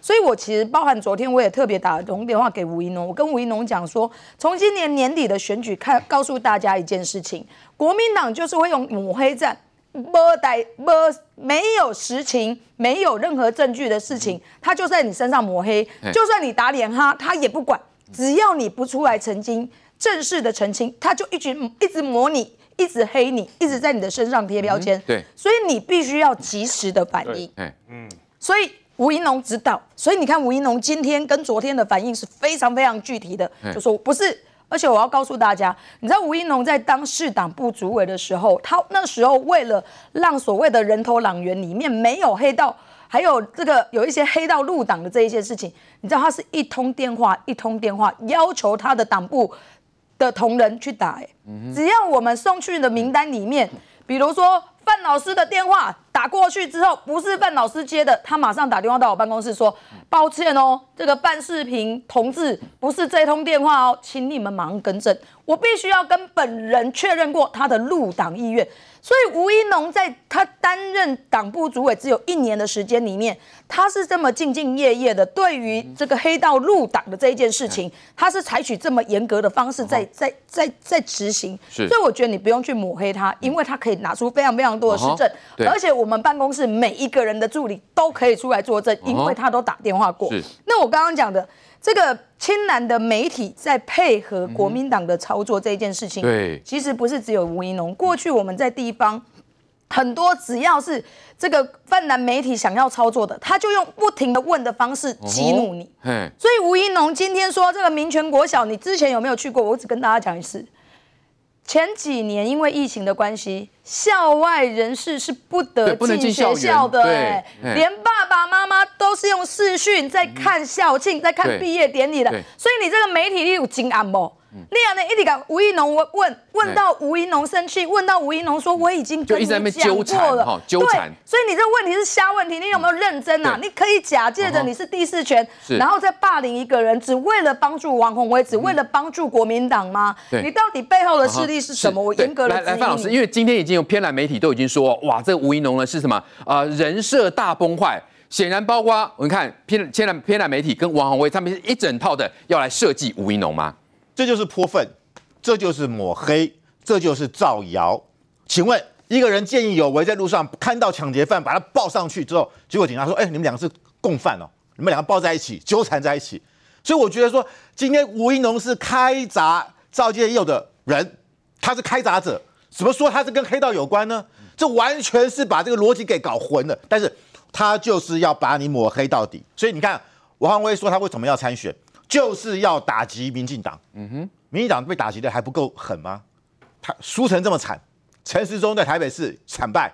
[0.01, 7.45] 所以，我其实包含昨天，我也特别打了通电话给吴怡农，我跟吴怡农讲说，从今年年底的选举看，告诉大家一件事情：
[7.77, 9.57] 国民党就是会用抹黑战，
[9.91, 10.91] 没带没
[11.35, 17.79] 没有实情，没有任何证据的事情，他就在你身上抹黑，就算你打脸他，他也不管，
[18.13, 25.01] 只要你不出来澄清，正式的澄清，他就一直一直抹你，一直黑你，一直在你的身上贴标签。
[25.05, 27.51] 对，所以你必须要及时的反应。
[27.87, 28.69] 嗯，所以。
[28.97, 34.37] 吴怡农知道，所以你看吴怡农今天跟昨天的反应是非常非常具体的，就说不是，
[34.69, 42.75] 而且我要告诉大家，你知道吴怡农在当市党部主委的时候，他那时候为了让所谓的人头党员里面没有黑道，
[43.07, 49.51] 还有这个有一些黑道入党的这一些事情，你知道他是一通电话一通电话要求他的党部
[50.19, 51.29] 的同仁去打，欸，
[51.73, 53.67] 只要我们送去的名单里面，
[54.05, 55.97] 比如说范老师的电话。
[56.11, 59.75] 打过去之后，不是范老师接的，他马上打电话到我办公室说
[60.09, 68.67] ：“抱歉哦，这个范世平同志不是这通电话哦，请你们马上更正，我必须要跟本人确认过他的入党意愿。”
[69.03, 73.35] 所以吴一农在他担任党部主委只有一年的时间里面，
[73.67, 81.57] 他是这么兢兢业业的，对于这个黑道入党的这一件事情，他是采取这么严格的方式在在在在执行。
[81.71, 85.27] 所以我觉得你不用去抹黑他，因为他可以拿出非常非常多的实证，
[85.67, 90.29] 而且我们办公室每一个人的助理都可以出来作证，因为他都打电话过。
[90.65, 91.47] 那我刚刚讲的。
[91.83, 97.91] 这个亲蓝的媒体在配合国民党的操作这件事情，对，其实不是只有吴怡农。
[97.95, 99.19] 过去我们在地方
[99.89, 101.03] 很多，只要是
[101.39, 105.91] 这个泛蓝媒体想要操作的，他就用不停的问的方式激怒你。
[106.37, 109.63] 所以吴怡农今天说这个民权国小，你之前有没有去过？
[109.63, 110.63] 我只跟大家讲一次。
[111.65, 122.29] 前几年因为疫情的关系，校外人士是不得进学校的，哎，连爸爸妈妈都是用视讯在看校庆，在看毕业典礼的。
[122.57, 124.31] 所以你这个媒体力有惊安不？
[124.53, 131.11] 你亚呢一直讲吴一农问问问到吴一农生气，问到吴一农说我已经跟你讲过了，纠缠，纠缠。
[131.25, 133.57] 所以你这个问题是瞎问题，你有没有认真啊？
[133.61, 135.47] 你可以假借着你是第四权，
[135.79, 140.13] 然后再霸凌一个人，只为了帮助王宏威，只为了帮助国民党吗？
[140.43, 142.03] 你到底背后的势力是什么？
[142.03, 146.21] 我严格的来来，范老师，因为今天已经有偏蓝媒体都已经说，哇，这个吴一农呢是什么？
[146.45, 148.01] 呃，人设大崩坏。
[148.29, 153.73] 显然，包括我们看偏偏蓝偏蓝媒体跟王宏威，他们是一整套的要来设计吴一农吗？
[154.21, 154.87] 这就是泼粪，
[155.41, 156.53] 这就是抹黑，
[156.83, 157.99] 这就是造谣。
[158.45, 163.67] 请问，一个人见义勇为，在路上看到抢劫犯，把他抱上去之后，结果警察说：“哎，你们两个是
[163.99, 166.39] 共犯哦，你们两个抱在一起，纠缠在一起。”
[166.85, 167.43] 所以我觉得说，
[167.75, 171.17] 今天吴怡农是开闸赵介佑的人，
[171.59, 174.23] 他是开闸者，怎么说他是跟黑道有关呢？
[174.55, 176.77] 这完全是把这个逻辑给搞混了。
[176.87, 177.11] 但是。
[177.53, 180.01] 他就是要把你抹黑到底，所以你看，
[180.37, 181.75] 王鸿薇说他为什么要参选，
[182.11, 183.79] 就是要打击民进党。
[183.93, 186.21] 嗯哼，民进党被打击的还不够狠吗？
[186.81, 187.79] 他输成这么惨，
[188.25, 189.89] 陈时中在台北市惨败，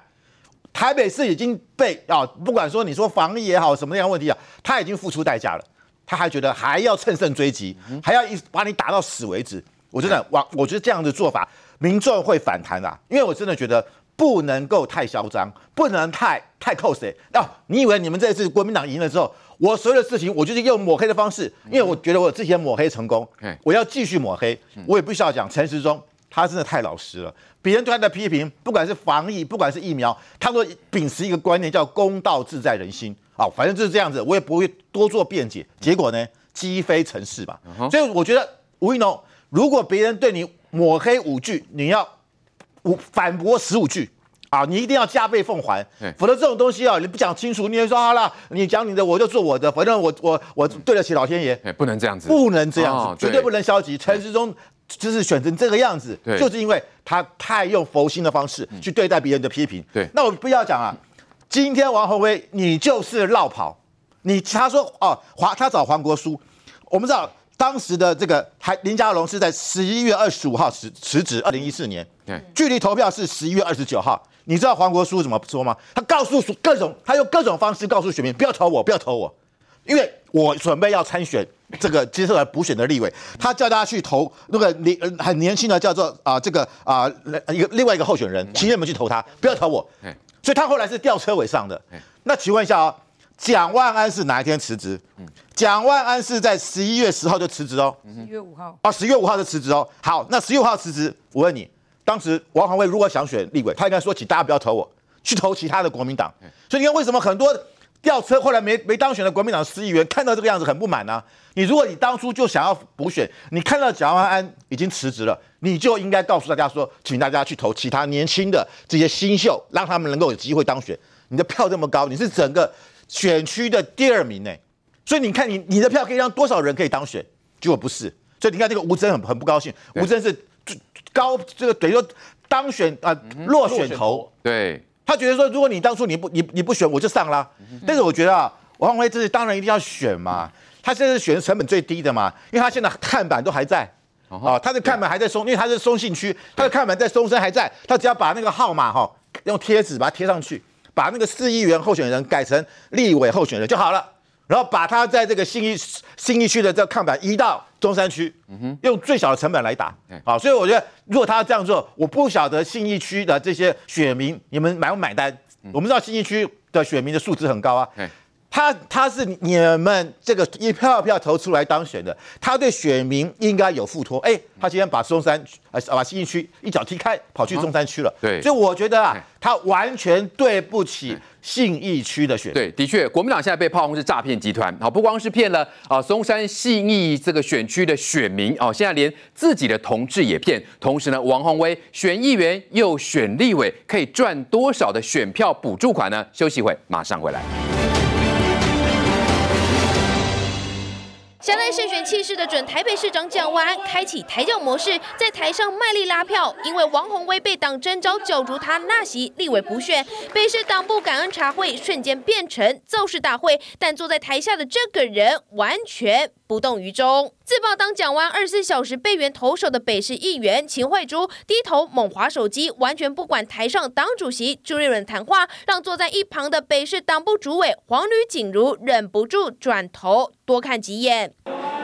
[0.73, 5.63] 台北市已经被啊，不管说你说防疫也好，什么样问题啊，他已经付出代价了，
[6.08, 9.63] 他还觉得还要乘胜追击，还要一把你打到死为止。
[9.91, 13.86] 我真的，我我觉得这样的做法，民众会反弹啊，因为我真的觉得。
[14.17, 17.15] 不能够太嚣张，不能太太扣谁。
[17.36, 23.28] 哦，你以为你们这次国民党赢了之后，我所有的事情我就是用抹黑的方式，因为我觉得我之前抹黑成功，
[23.63, 24.58] 我要继续抹黑。
[24.86, 27.34] 我也不需要讲陈时中，他真的太老实了。
[27.62, 35.65] 别人对他的批评，不管是防疫，不管是疫苗，他都秉持一个观念叫公道自在人心啊，反正就是这样子，我也不会多做辩解。
[35.80, 37.60] 结果呢，积非成是吧？
[37.91, 38.48] 所以我觉得
[38.80, 42.08] 吴怡农，如果别人对你抹黑五句，你要。
[43.12, 44.10] 反驳十五句
[44.49, 44.65] 啊！
[44.67, 45.86] 你一定要加倍奉还，
[46.17, 53.97] 否则这种东西啊，你不讲清楚，你也说好了，你讲你的，我就做我的，反正我我我对得起老天爷，不能这样子，不能这样子，哦、绝对不能消极。
[53.97, 54.53] 陈时中
[54.88, 59.83] 就是选成这个样子，就是因为他太用佛心的方式去对待别人的批评。
[59.91, 60.95] 对，那我不要讲啊，
[61.49, 63.77] 今天王鸿威你就是绕跑，
[64.21, 66.39] 你他说哦，华他找黄国书，
[66.89, 67.29] 我们知道。
[67.60, 72.07] 当时的这个还林佳龙是在十一月二十五号辞辞职，二零一四年，
[72.53, 74.21] 距离投票是十一月二十九号。
[74.49, 75.75] 你知道黄国书怎么说吗？
[75.93, 79.36] 他告诉各种，他用各种方式告诉选民，不要投我，不要投我，
[79.86, 81.45] 因为我准备要参选
[81.79, 83.13] 这个接下来补选的立委。
[83.38, 87.12] 他叫大家去投那个年很年轻的叫做啊这个啊
[87.49, 89.88] 一个另外一个候选人，请你们去投他，不要投我。
[90.41, 91.79] 所以他后来是吊车尾上的。
[92.23, 92.95] 那请问一下啊？
[93.38, 94.99] 蒋万安是哪一天辞职？
[95.53, 97.95] 蒋万安是在十一月十号就辞职哦。
[98.05, 99.88] 十一月五号啊，十月五号就辞职哦。
[100.01, 101.69] 好，那十月五号辞职，我问你，
[102.08, 104.89] 当时王宏威如果想选立委，他应该说，请大家不要投我，
[105.22, 106.34] 去投其他的国民党。
[106.70, 107.54] 所以你看，为什么很多
[108.02, 111.22] 吊车后来没没当选的国民党市议员看到这个样子很不满呢？
[111.56, 120.98] 你如果你当初就想要补选，你看到蒋万安已经辞职了，你就应该告诉大家说，请大家去投其他年轻的这些新秀，让他们能够有机会当选。
[121.28, 122.72] 你的票这么高，你是整个。
[123.10, 124.54] 选区的第二名呢，
[125.06, 127.26] 所以你看你你的票可以让多少人可以当选？
[127.62, 130.38] 结果不是，所以你看这个吴峥很很不高兴，吴峥是
[131.13, 132.06] 高这个等于说
[132.48, 137.50] 当选啊、呃、落选头，对，他觉得说如果你当初你不你你不选我就上啦，
[137.86, 143.89] 但是我觉得啊王鸿薇这是当然一定要选嘛，他现在是选成本最低的嘛，因为他现在看板都还在。
[144.30, 149.10] 啊，他的看板还在松，因为他是松信区，他的看板在松山还在，他只要把那个号码哈
[149.46, 150.62] 用贴纸把它贴上去。
[150.93, 154.06] 把那个市议员候选人改成立委候选人就好了，
[154.48, 155.78] 然后把他在这个新义
[156.17, 158.33] 新义区的这个看板移到中山区，
[158.81, 165.35] 用最小的成本来打，好，所以我觉得如果他要这样做，我不晓得信义区的这些选民你们买不买单？
[165.73, 167.87] 我们知道信义区的选民的素质很高啊。
[168.58, 174.17] 他他是你们这个一票一票投出来当选的，他对选民应该有付托。
[174.22, 175.39] 哎，他今天把中山
[175.70, 178.12] 呃把信义区一脚踢开，跑去中山区了。
[178.20, 182.56] 对，所以我觉得啊，他完全对不起信义区的选民。
[182.56, 184.76] 对，的确，国民党现在被炮轰是诈骗集团。
[184.80, 190.60] 好，不光是骗了啊松山信义这个选区的选民哦，现在连自己的同志也骗。
[190.80, 196.26] 同时呢，王宏威选议员又选立委，可以赚多少的选票补助款呢？
[196.34, 197.76] 休息会，马上回来。
[201.47, 217.31] 相当胜选气势的准台北市长蒋万安开启抬轿模式，在台上卖力拉票，因为王宏威被党征召角逐他纳席立委补选，北市党部感恩茶会瞬间变成造势大会，但坐在台下的这个人完全不动于衷。
[217.43, 231.33] 自曝当蒋万安二十四小时备援投手的北市议员秦惠珠低头猛滑手机，完全不管台上党主席朱立伦谈话，让坐在一旁的北市党部主委黄吕锦如忍不住转头多看几眼。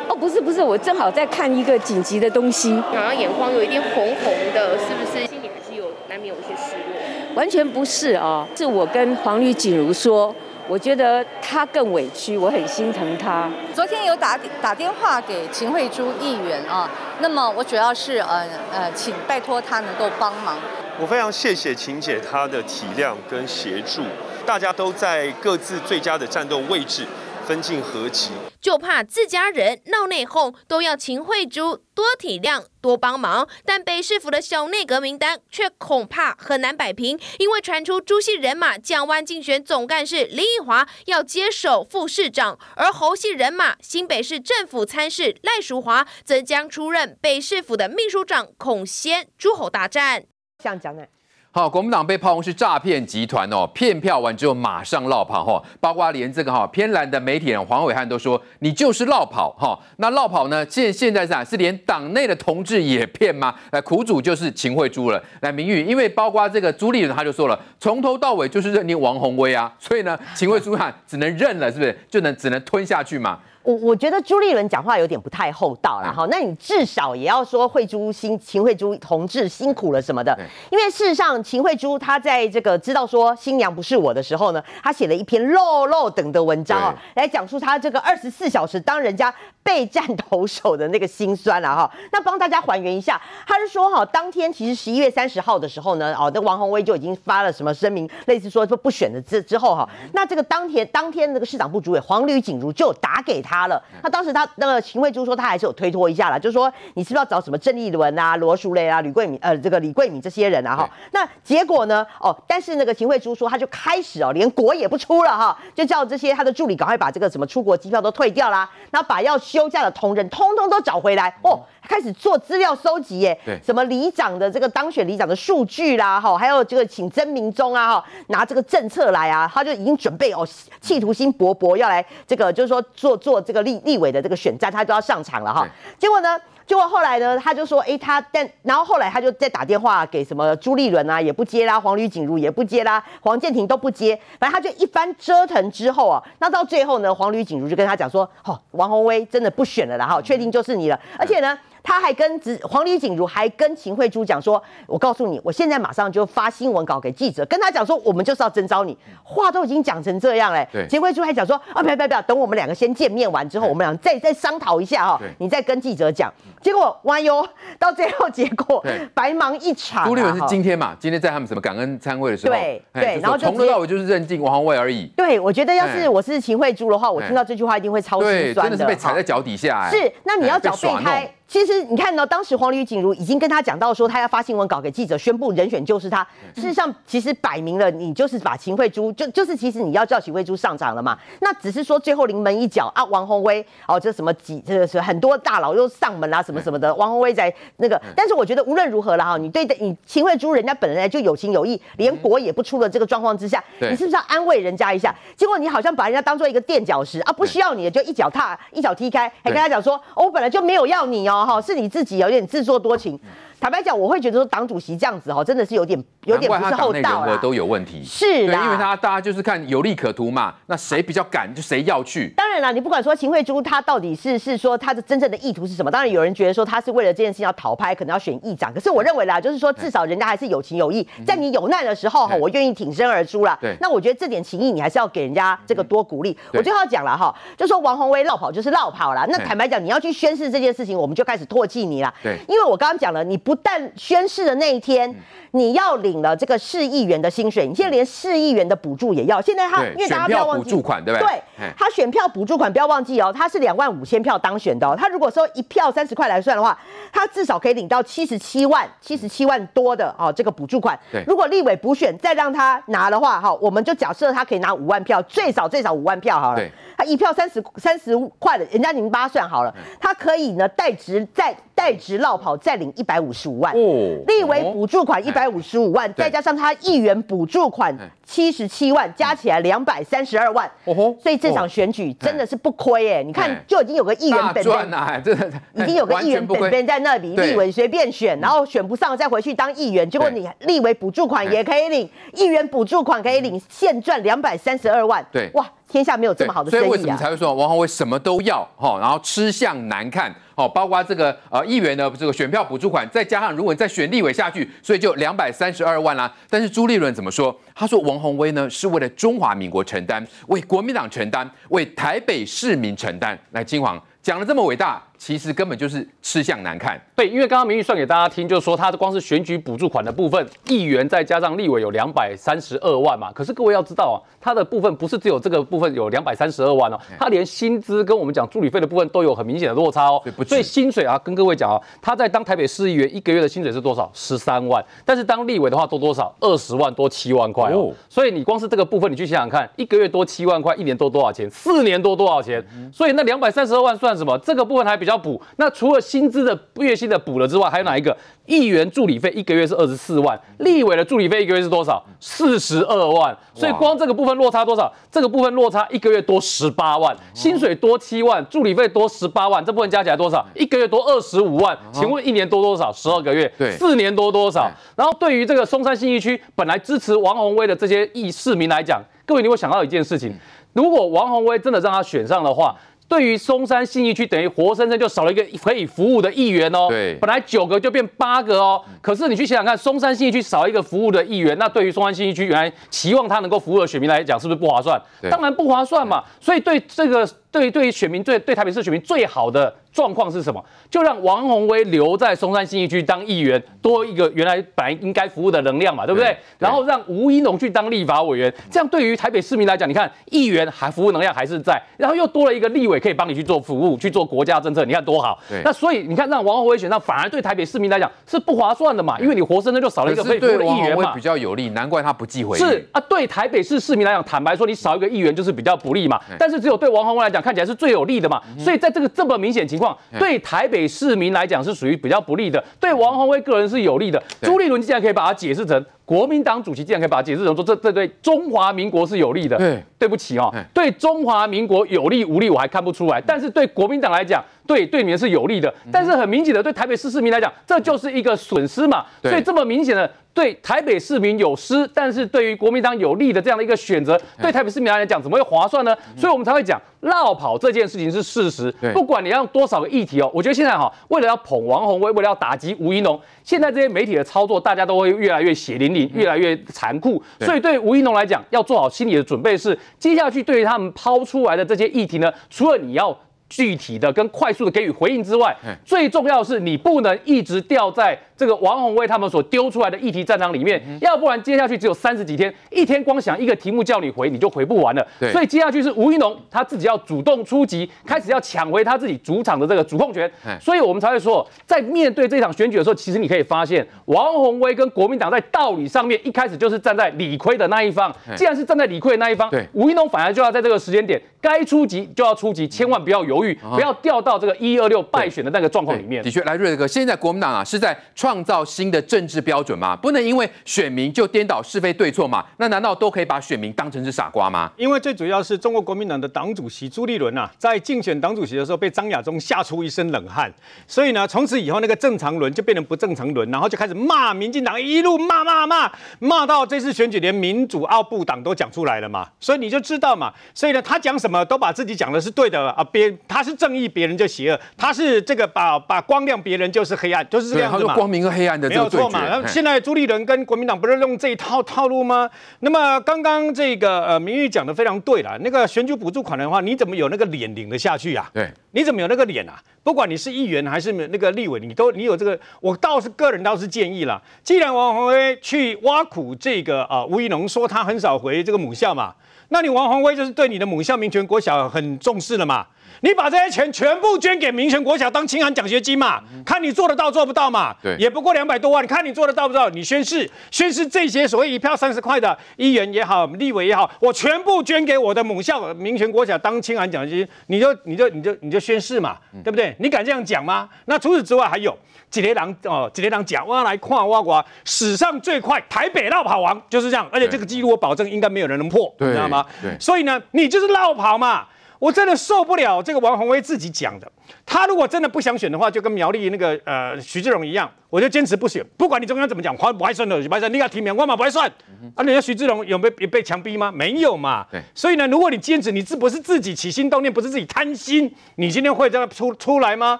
[0.10, 7.36] 哦不是不是，我正好在看一个紧急的东西，好像眼眶有一点红红的，是不是心里还是有难免有一些失落？
[7.36, 10.36] 完全不是啊，是我跟黄吕锦如说。
[10.68, 13.50] 我觉得他更委屈，我很心疼他。
[13.74, 20.58] 昨天有打打电话给秦惠珠议员啊，那么我主要是呃呃，请拜托他能够帮忙。
[21.00, 24.04] 我非常谢谢秦姐她的体谅跟协助，
[24.46, 27.06] 大家都在各自最佳的战斗位置。
[27.46, 28.30] 分进合击，
[28.62, 33.48] 就怕自家人闹内讧，都要秦惠珠多体谅、多帮忙。
[33.66, 50.26] 但北市府的小内阁名单却恐怕很难摆平，因为传出朱系人马蒋湾竞选总干事林奕华要接手副市长，而侯系人马新北市政府参事赖淑华则将出任北市府的秘书长，恐掀诸侯大战。
[50.64, 51.08] 像讲的。
[51.56, 59.78] 好，国民党被炮轰是诈骗集团哦，骗票完之后马上落跑哈，包括连这个哈偏蓝的媒体人黄伟汉都说你就是落跑哈。
[59.98, 60.66] 那落跑呢？
[60.68, 63.54] 现现在是啊，是连党内的同志也骗吗？
[63.72, 65.24] 来，苦主就是秦惠珠了。
[65.42, 71.96] 来，明玉，因为包括这个朱立伦他就说了，从头到尾就是认定王鸿薇啊，所以呢，秦惠珠哈只能认了，是不是？
[72.10, 73.38] 就能只能吞下去嘛？
[73.64, 80.38] 我我觉得朱立伦讲话有点不太厚道了哈，那你至少也要说慧珠辛秦慧珠同志辛苦了什么的，
[80.70, 91.90] 因为事实上秦慧珠她在这个知道说新娘不是我的时候呢，她写了一篇漏漏等的文章啊，来讲述她这个二十四小时当人家备战投手的那个心酸了哈。
[92.12, 103.64] 那帮大家还原一下，他是说哈，当天其实十一月三十号的时候呢，哦，那王宏威就已经发了什么声明，类似说说不选的之之后哈，那这个当天当天那个市长部主委黄吕锦如就打给他。
[103.68, 110.90] 了，那当时他那个秦慧珠说他还是有推脱一下了，就是说你是不是要找什么郑丽伦啊、罗淑蕾啊、吕桂敏呃这个李桂敏这些人啊哈？
[111.12, 112.06] 那结果呢？
[112.20, 130.44] 哦，但是那个秦慧珠说他就开始哦，连国也不出了哈，就叫这些他的助理赶快把这个什么出国机票都退掉啦，然后把要休假的同仁通通都找回来哦，开始做资料收集耶，对，什么里长的这个当选里长的数据啦哈，还有这个请曾明忠啊哈，拿这个政策来啊，他就已经准备哦，
[130.82, 133.44] 企图心勃勃要来这个就是说做做。
[133.44, 135.68] 这个立立委的这个选战，他都要上场了哈。
[136.00, 144.20] 结果呢，结果后来呢，他就说，哎，他但然后后来他就再打电话给什么朱立伦啊，也不接啦；黄吕锦如也不接啦；黄建廷都不接。
[144.40, 151.58] 反正他就一番折腾之后啊，那到最后呢，黄吕锦如就跟他讲说，哦，王宏威真的不选了啦，哈，确定就是你了，而且呢。
[151.84, 158.98] 他还跟直黄丽锦如还跟秦慧珠讲说：“我告诉你，我现在马上就发新闻稿给记者，跟他讲说，我们就是要征召你。
[159.22, 160.66] 话都已经讲成这样嘞。
[160.72, 166.34] 对，秦慧珠还讲说：啊，不要不要不要，等我们两个先见面完之后，我们俩再再商讨一下哈，你再跟记者讲。
[166.62, 167.46] 结果哇哟，
[167.78, 168.82] 到最后结果
[169.14, 170.08] 白忙一场。
[170.08, 170.96] 朱立伦是今天嘛？
[170.98, 175.08] 今天在他们什么感恩餐会的时候，对对，然后从头到尾就是认定王鸿薇而已。
[175.18, 179.90] 对，我觉得要是我是秦慧珠的话，我听到这句话一定会超心酸的，真的是被踩在脚底下。
[179.92, 181.30] 是，那你要找备胎。
[181.54, 186.28] 其实你看到当时黄吕锦如已经跟他讲到说，他要发新闻稿给记者宣布人选就是他。
[186.56, 191.16] 事实上，其实摆明了你就是把秦慧珠就就是其实你要叫秦慧珠上场了嘛。
[191.42, 198.02] 那只是说最后临门一脚啊，王宏威哦，这什么几这个是很多大佬又上门啊什么什么的，王宏威在那个。
[198.16, 205.14] 但是我觉得无论如何了哈，你对的你秦慧珠人家本来就有情有义，连国也不出的这个状况之下，你是不是要安慰人家一下？
[205.38, 211.43] 结果你好像把人家当做一个垫脚石啊，不需要你的就一脚踏一脚踢开，还跟他讲说，哦，我本来就没有要你哦。
[211.46, 213.20] 哈，是你自己有点自作多情。
[213.64, 217.38] 坦白讲，我会觉得说党主席这样子哈，真的是有点有点不是厚道了。
[217.38, 218.04] 都有问题。
[218.04, 222.28] 是对，因为他大家就是看有利可图嘛，那谁比较敢就谁要去。
[222.36, 225.90] 当然了，你不管说秦慧珠她到底是是说她的真正的意图是什么？
[225.90, 228.74] 当然有人觉得说她是为了这件事情要讨拍，可能要选议长。
[228.74, 233.58] 可是我认为啦，就是说至少人家还是有情有义，在你有难的时候哈，我愿意挺身而出啦。
[233.62, 233.78] 对。
[233.80, 236.38] 那我觉得这点情谊你还是要给人家这个多鼓励。
[236.52, 239.26] 我最后要讲了哈，就说王宏威绕跑就是绕跑了。
[239.30, 242.14] 那坦白讲，你要去宣誓这件事情，我们就开始唾弃你了。
[242.22, 242.38] 对。
[242.50, 244.44] 因为我刚刚讲了，你不但宣誓。
[244.44, 245.16] 的那一天，
[245.52, 249.40] 你要领了这个市议员的薪水，你现在连市议员的补助也要。
[249.40, 251.28] 现在他因为大家不要忘记，补助款对不对？
[251.58, 254.96] 对，他选票补助款不要忘记哦，他是两万五千票当选的哦。
[254.98, 256.78] 他如果说一票三十块来算的话，
[257.12, 261.00] 他至少可以领到七十七万、七十七万多的哦这个补助款。
[261.10, 266.58] 对，如果立委补选再让他拿的话，哈，我们就假设他可以拿五万票，最少最少五万票好了。
[266.58, 273.74] 对，他一票三十三十块的，人家您八算好了，他可以呢代职再代职落跑再领一百五十五万。
[273.74, 274.24] 哦。
[274.26, 277.94] 立委补助款一百五十五万，再加上他议员补助款
[278.26, 280.66] 七十七万，加起来两百三十二万。
[280.86, 281.18] 哦吼！
[281.22, 283.22] 所以这场选举真的是不亏哎！
[283.22, 295.26] 你看，就已经有个议员本本， 已经有个议员本本在那里，立委随便选，然后选不上再回去当议员，结果你立委补助款也可以领，议员补助款可以领，现赚两百三十二万。
[295.30, 295.70] 对，哇！
[295.94, 296.88] 天下没有这么好的生意啊。
[296.88, 306.34] 所以为什么才会说王宏威什么都要哈，然后吃相难看哦，包括这个呃议员的这个选票补助款，再加上如果你再选立委下去，所以就两百三十二万啦。
[306.50, 307.56] 但是朱立伦怎么说？
[307.76, 313.38] 他说王宏威呢是为了中华民国承担，为国民党承担，为台北市民承担。
[313.52, 315.02] 来，金黄讲的这么伟大。
[315.26, 317.02] 其实根本就是吃相难看。
[317.16, 323.32] 对，因为刚刚明玉算给大家听，就是说他的光是选举补助款的部分，议员再加上立委有两百三十二万嘛。
[323.32, 330.22] 可是各位要知道啊，他的部分不是只有这个部分有两百三十二万哦，他连薪资跟我们讲助理费的部分都有很明显的落差哦。
[330.46, 334.12] 所以薪水啊，跟各位讲啊，他在当台北市议员一个月的薪水是多少？
[334.14, 334.84] 十三万。
[335.06, 336.36] 但是当立委的话多多少？
[336.42, 337.94] 二十万多七万块哦。
[338.10, 341.50] 所以你光是这个部分，你去想想看，一个月多七万块，一年多多少钱？
[341.50, 342.62] 四年多多少钱？
[342.92, 344.38] 所以那两百三十二万算什么？
[344.40, 345.42] 这个部分还比较补。
[345.58, 348.16] 那除了薪资的月薪的补了之外，还有哪一个？
[348.46, 352.04] 议员助理费一个月是二十四万，立委的助理费一个月是多少？
[352.20, 353.34] 四十二万。
[353.54, 354.92] 所以光这个部分落差多少？
[355.10, 360.46] 这个部分落差一个月多十八万，薪水多七万，助理费多十八万，这部分加起来多少？
[360.56, 361.78] 一个月多二十五万。
[361.94, 362.92] 请问一年多多少？
[362.92, 363.50] 十二个月。
[363.58, 364.70] 对，四年多多少？
[364.98, 370.36] 然后对于这个松山信义区本来支持王宏威的这些议市民来讲，各位你会想到一件事情：
[370.74, 372.76] 如果王宏威真的让他选上的话。
[373.08, 376.88] 对于松山信义区，等于活生生就少了一个可以服务的议员哦。
[376.90, 378.82] 对，本来九个就变八个哦。
[379.02, 385.02] 可是你去想想看，松山信义区少一个服务的议员，那对于松山信义区原来期望他能够服务的选民来讲，是不是不划算？
[385.30, 386.24] 当然不划算嘛。
[386.40, 387.28] 所以对这个。
[387.54, 390.64] 对于，对于选民最对台北市选民最好的状况是什么？
[390.90, 396.32] 就让王宏威留在松山新义区当议员，多一个原来本来应该服务的能量嘛，对不对？
[396.32, 405.40] 对，然后让吴一农去当立法委员，这样对于台北市民来讲，你看议员还服务能量还是在，然后又多了一个立委可以帮你去做服务，去做国家政策，你看多好。
[405.64, 411.14] 那所以你看让王宏威选上，反而对台北市民来讲是不划算的嘛，因为你活生生就少了一个可以服务的议员嘛。
[411.14, 412.58] 比较有利，难怪他不忌讳。
[412.58, 416.20] 是啊，对台北市市民来讲，坦白说，你少一个议员就是比较不利嘛。
[416.40, 418.30] 但是只有对王宏威来讲，看起来是最有利的。
[418.30, 424.24] 嘛，所以在这个这么明显情况，对台北市民来讲是属于比较不利的，对王宏威个人是有利的。
[424.42, 425.86] 朱立伦竟然可以把它解释成。
[426.06, 429.58] 国民党主席竟然可以把它解释成说，这这对中华民国是有利的。
[429.58, 435.74] 对，对不起哦，对中华民国有利无利我还看不出来，但是对国民党来讲，对对你们是有利的。
[435.92, 439.06] 但是很明显的，对台北市市民来讲，这就是一个损失嘛。
[439.22, 445.96] 所以这么明显的对台北市民有失，但是对于国民党有利的这样的一个选择，对台北市民来讲怎么会划算呢？
[446.18, 448.74] 所以我们才会讲绕跑这件事情是事实。
[448.94, 455.84] 不管你要用多少个议题哦，我觉得现在哈，为了要捧王宏威，为了要打击吴怡农，现在这些媒体的操作，大家都会越来越血淋。
[456.14, 463.16] 越来越残酷，所以对吴怡农来讲，要做好心理的准备，是接下去对于他们抛出来的这些议题呢，除了你要。
[463.54, 475.08] 具体的跟快速的给予回应之外，最重要的是你不能一直掉在这个王宏威他们所丢出来的议题战场里面，要不然接下去只有三十几天，一天光想一个题目叫你回，你就回不完了。
[475.32, 480.30] 所以接下去是吴一农他自己要主动出击，开始要抢回他自己主场的这个主控权。
[480.60, 488.12] 所以我们才会说，在面对这场选举的时候，其实你可以发现，王宏威跟国民党在道理上面一开始就是站在理亏的那一方。
[488.36, 493.43] 既然是站在理亏的那一方，吴一农反而就要在这个时间点该出击就要出击，千万不要犹豫。
[493.62, 496.24] 不要掉到这个一二六败选的那个状况里面。
[496.24, 499.96] 的确，来瑞德哥，现在国民党啊是在创造新的政治标准嘛？
[499.96, 502.46] 不能因为选民就颠倒是非对错嘛？
[502.58, 504.70] 那难道都可以把选民当成是傻瓜吗？
[504.78, 510.54] 因为最主要是中国国民党的党主席朱立伦啊，在竞选党主席的时候被张亚中吓出一身冷汗，
[510.88, 523.74] 所以呢，从此以后那个正常轮就变成不正常轮，然后就开始骂民进党，一路骂骂骂，骂到这次选举连民主奥部党都讲出来了嘛，所以你就知道嘛，所以呢，他讲什么都把自己讲的是对的啊，别他是正。
[523.74, 527.96] 义别人就邪恶，他是这个把把光亮别人就是黑暗，就是这样子嘛。
[527.96, 529.48] 光明和黑暗的没有错嘛。
[529.48, 532.30] 现在朱立伦跟国民党不是用这一套套路吗？
[532.60, 538.30] 那么刚刚这个呃明玉讲的非常对了，那个选举补助款的话，你怎么有那个脸领得下去啊？
[538.32, 539.60] 对，你怎么有那个脸啊？
[539.84, 549.16] 不管你是议员还是那个立委，你都你有这个，我倒是个人倒是建议了，既然王宏威去挖苦这个啊吴怡农说他很少回这个母校嘛，
[549.50, 552.68] 那你王宏威就是对你的母校民权国小很重视了嘛？
[553.02, 556.22] 你把这些钱全部捐给民权国小当清寒奖学金嘛？
[556.46, 557.76] 看你做得到做不到嘛？
[557.82, 559.70] 对，也不过两百多万，看你做得到不到？
[559.70, 569.76] 你宣誓，宣誓这些所谓一票三十块的议员也好，立委也好，我全部捐给我的母校民权国小当清寒奖学金，你就你就你就你就宣誓嘛，对不对？
[569.80, 570.70] 你敢这样讲吗？
[570.86, 571.78] 那除此之外还有
[572.10, 579.46] 几列郎哦，几列郎讲我来跨挖瓜，史上最快台北落跑王就是这样，而且这个记录我保证应该没有人能破，你知道吗？
[579.62, 581.48] 对，所以呢，你就是落跑嘛。
[581.84, 584.10] 我真的受不了这个王宏威自己讲的。
[584.46, 588.66] 他如果真的不想选的话，就跟苗栗那个呃徐志荣一样，我就坚持不选。
[588.78, 591.46] 不管你中央怎么讲，我不爱算的，不爱算，你要提名我嘛不爱算。
[591.94, 593.70] 啊，人家徐志荣有没有被强逼吗？
[593.70, 594.48] 没有嘛。
[594.50, 594.62] 对。
[594.74, 600.00] 所以呢，如果你坚持，你是不是自己起心动念，不是自己贪心，你今天会这样出出来吗？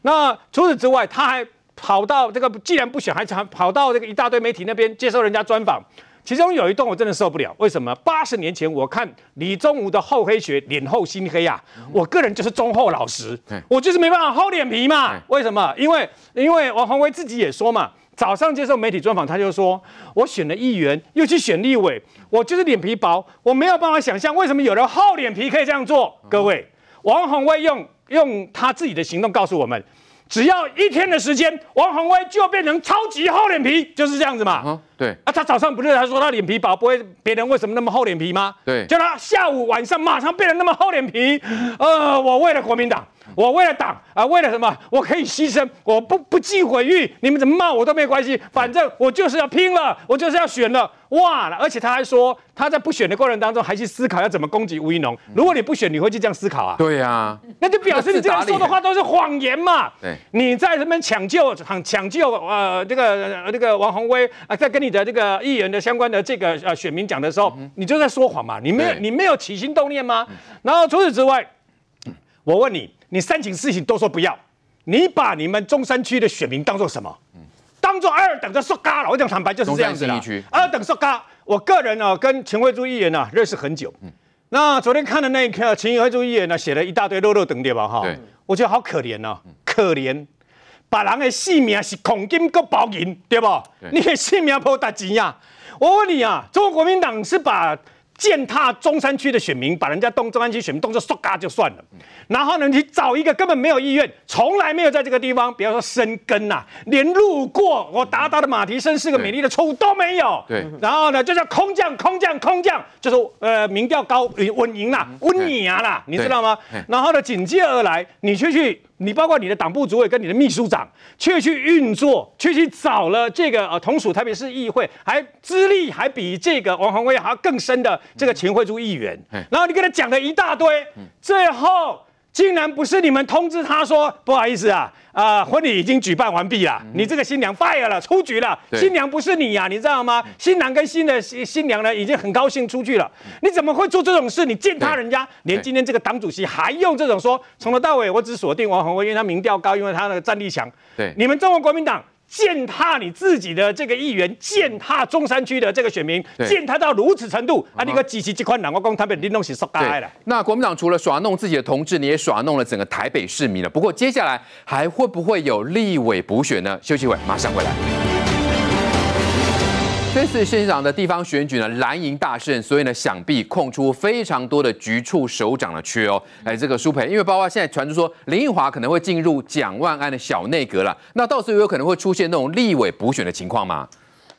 [0.00, 1.46] 那除此之外，他还
[1.76, 5.82] 跑到这个，既然不选，还还跑到这个一大堆媒体那边接受人家专访。
[6.24, 7.92] 其中有一段我真的受不了，为什么？
[7.96, 11.62] 八十年前我看李宗吾的厚黑学，脸厚心黑啊，
[11.92, 15.20] 我个人就是忠厚老实，我就是没办法厚脸皮嘛。
[15.28, 15.74] 为什么？
[15.76, 19.82] 因为因为王宏威自己也说嘛，早上接受媒体专访，他就说
[20.14, 22.00] 我选了议员，又去选立委，
[22.30, 26.16] 我就是脸皮薄，我没有办法想象为什么有人厚脸皮可以这样做。
[26.28, 26.64] 各位，
[27.02, 29.82] 王宏威用用他自己的行动告诉我们。
[30.32, 34.80] 只要一天的时间，王宏威就变成超级厚脸皮，就是这样子嘛。
[34.96, 38.54] 对啊，他早上不是他说他脸皮薄，不会别人为什么那么厚脸皮吗？
[38.64, 41.38] 对，叫他下午晚上马上变得那么厚脸皮。
[41.78, 43.06] 呃，我为了国民党。
[43.34, 44.76] 我为了党啊，为了什么？
[44.90, 51.48] 我可以牺牲，我不不计毁誉，你们怎么骂我都没关系，反正我就是要拼了，我就是要选了，哇！
[51.58, 55.16] 而且他还说他在不选的过程当中还去思考要怎么攻击吴怡农。
[55.34, 56.76] 如果你不选，你会去这样思考啊？
[56.78, 59.90] 对呀，那就表示你这样说的话都是谎言嘛。
[60.00, 68.60] 对，你在这边抢救抢抢救呃这个这个王宏威啊，在跟你的这个议员的相关的这个呃选民讲的时候，你就在说谎嘛？
[68.60, 70.26] 你没有你没有起心动念吗？
[70.62, 71.46] 然后除此之外，
[72.44, 72.90] 我问你。
[73.12, 74.34] 你三请四请都说不要，
[74.84, 77.14] 你把你们中山区的选民当做什么？
[77.78, 79.10] 当做二等的塑胶了。
[79.10, 80.18] 我讲坦白就是这样子了。
[80.50, 81.22] 二等塑胶。
[81.44, 83.92] 我个人呢、啊，跟秦惠珠议员呢、啊、认识很久。
[84.48, 87.86] 那昨天看的那一刻，秦惠珠议员呢写了一大堆肉肉等对吧？
[87.86, 88.02] 哈，
[88.46, 90.26] 我觉得好可怜哦，可怜，
[90.88, 93.62] 把人的性命是恐金跟包银，对不？
[93.90, 95.36] 你的性命不值钱呀？
[95.78, 97.76] 我问你啊，中国国民党是把。
[98.16, 101.84] 践踏中山区的选民，把人家东中山区选民当作塑嘎就算了，
[102.28, 110.44] 然后呢，你找一个根本没有意愿，从来没有在这个地方，比方说生根呐、啊，连路过我达达的马蹄声是个美丽的错误都没有。
[110.46, 114.22] 对，然后呢，就叫空降，空降，空降，就是呃民调高
[114.54, 116.56] 稳赢啦，稳赢啦，你知道吗？
[116.88, 118.82] 然后呢，紧接而来，你却去。
[118.98, 120.88] 你包括你的党部主委跟你的秘书长，
[121.18, 129.18] 却去运作，却去找了这个呃同属台北市议会，还资历还比这个王宏威还要更深的这个秦惠珠议员，
[129.50, 130.86] 然后你跟他讲了一大堆，
[131.20, 132.00] 最后。
[132.32, 140.24] 竟然不是你们通知他说不好意思啊，啊、呃、婚礼已经举办完毕了，嗯、你这个新娘 fire 了，出局了，新娘不是你呀、啊，你知道吗？
[140.38, 143.10] 新郎跟新的新新娘呢已经很高兴出去了，
[143.42, 144.46] 你怎么会做这种事？
[144.46, 150.66] 你践踏人家，连今天这个党主席还用这种说，从头到尾我只锁定王宏威，因为他民调高，因为他那个战力强。
[150.96, 152.02] 对，你们中国国民党。
[152.32, 160.10] 践踏你自己的这个议员，践踏中山区的这个选民，践踏到如此程度，啊，你个几级几款人，我讲台北你东西说大了。
[160.24, 163.68] 那国民党除了耍弄自己的同志，你也耍弄了整个台北市民了。
[163.68, 166.78] 不过接下来还会不会有立委补选呢？
[166.80, 168.11] 休息会，马上回来。
[170.14, 176.22] 这次县长的地方选举呢，蓝营大胜，所以呢，想必空出非常多的局处首长的缺哦。
[176.44, 183.88] 哎，这个苏培，因为包括现在传出说林奕华可能会进入蒋万安的小内阁了，那到时候有可能会出现那种立委补选的情况吗？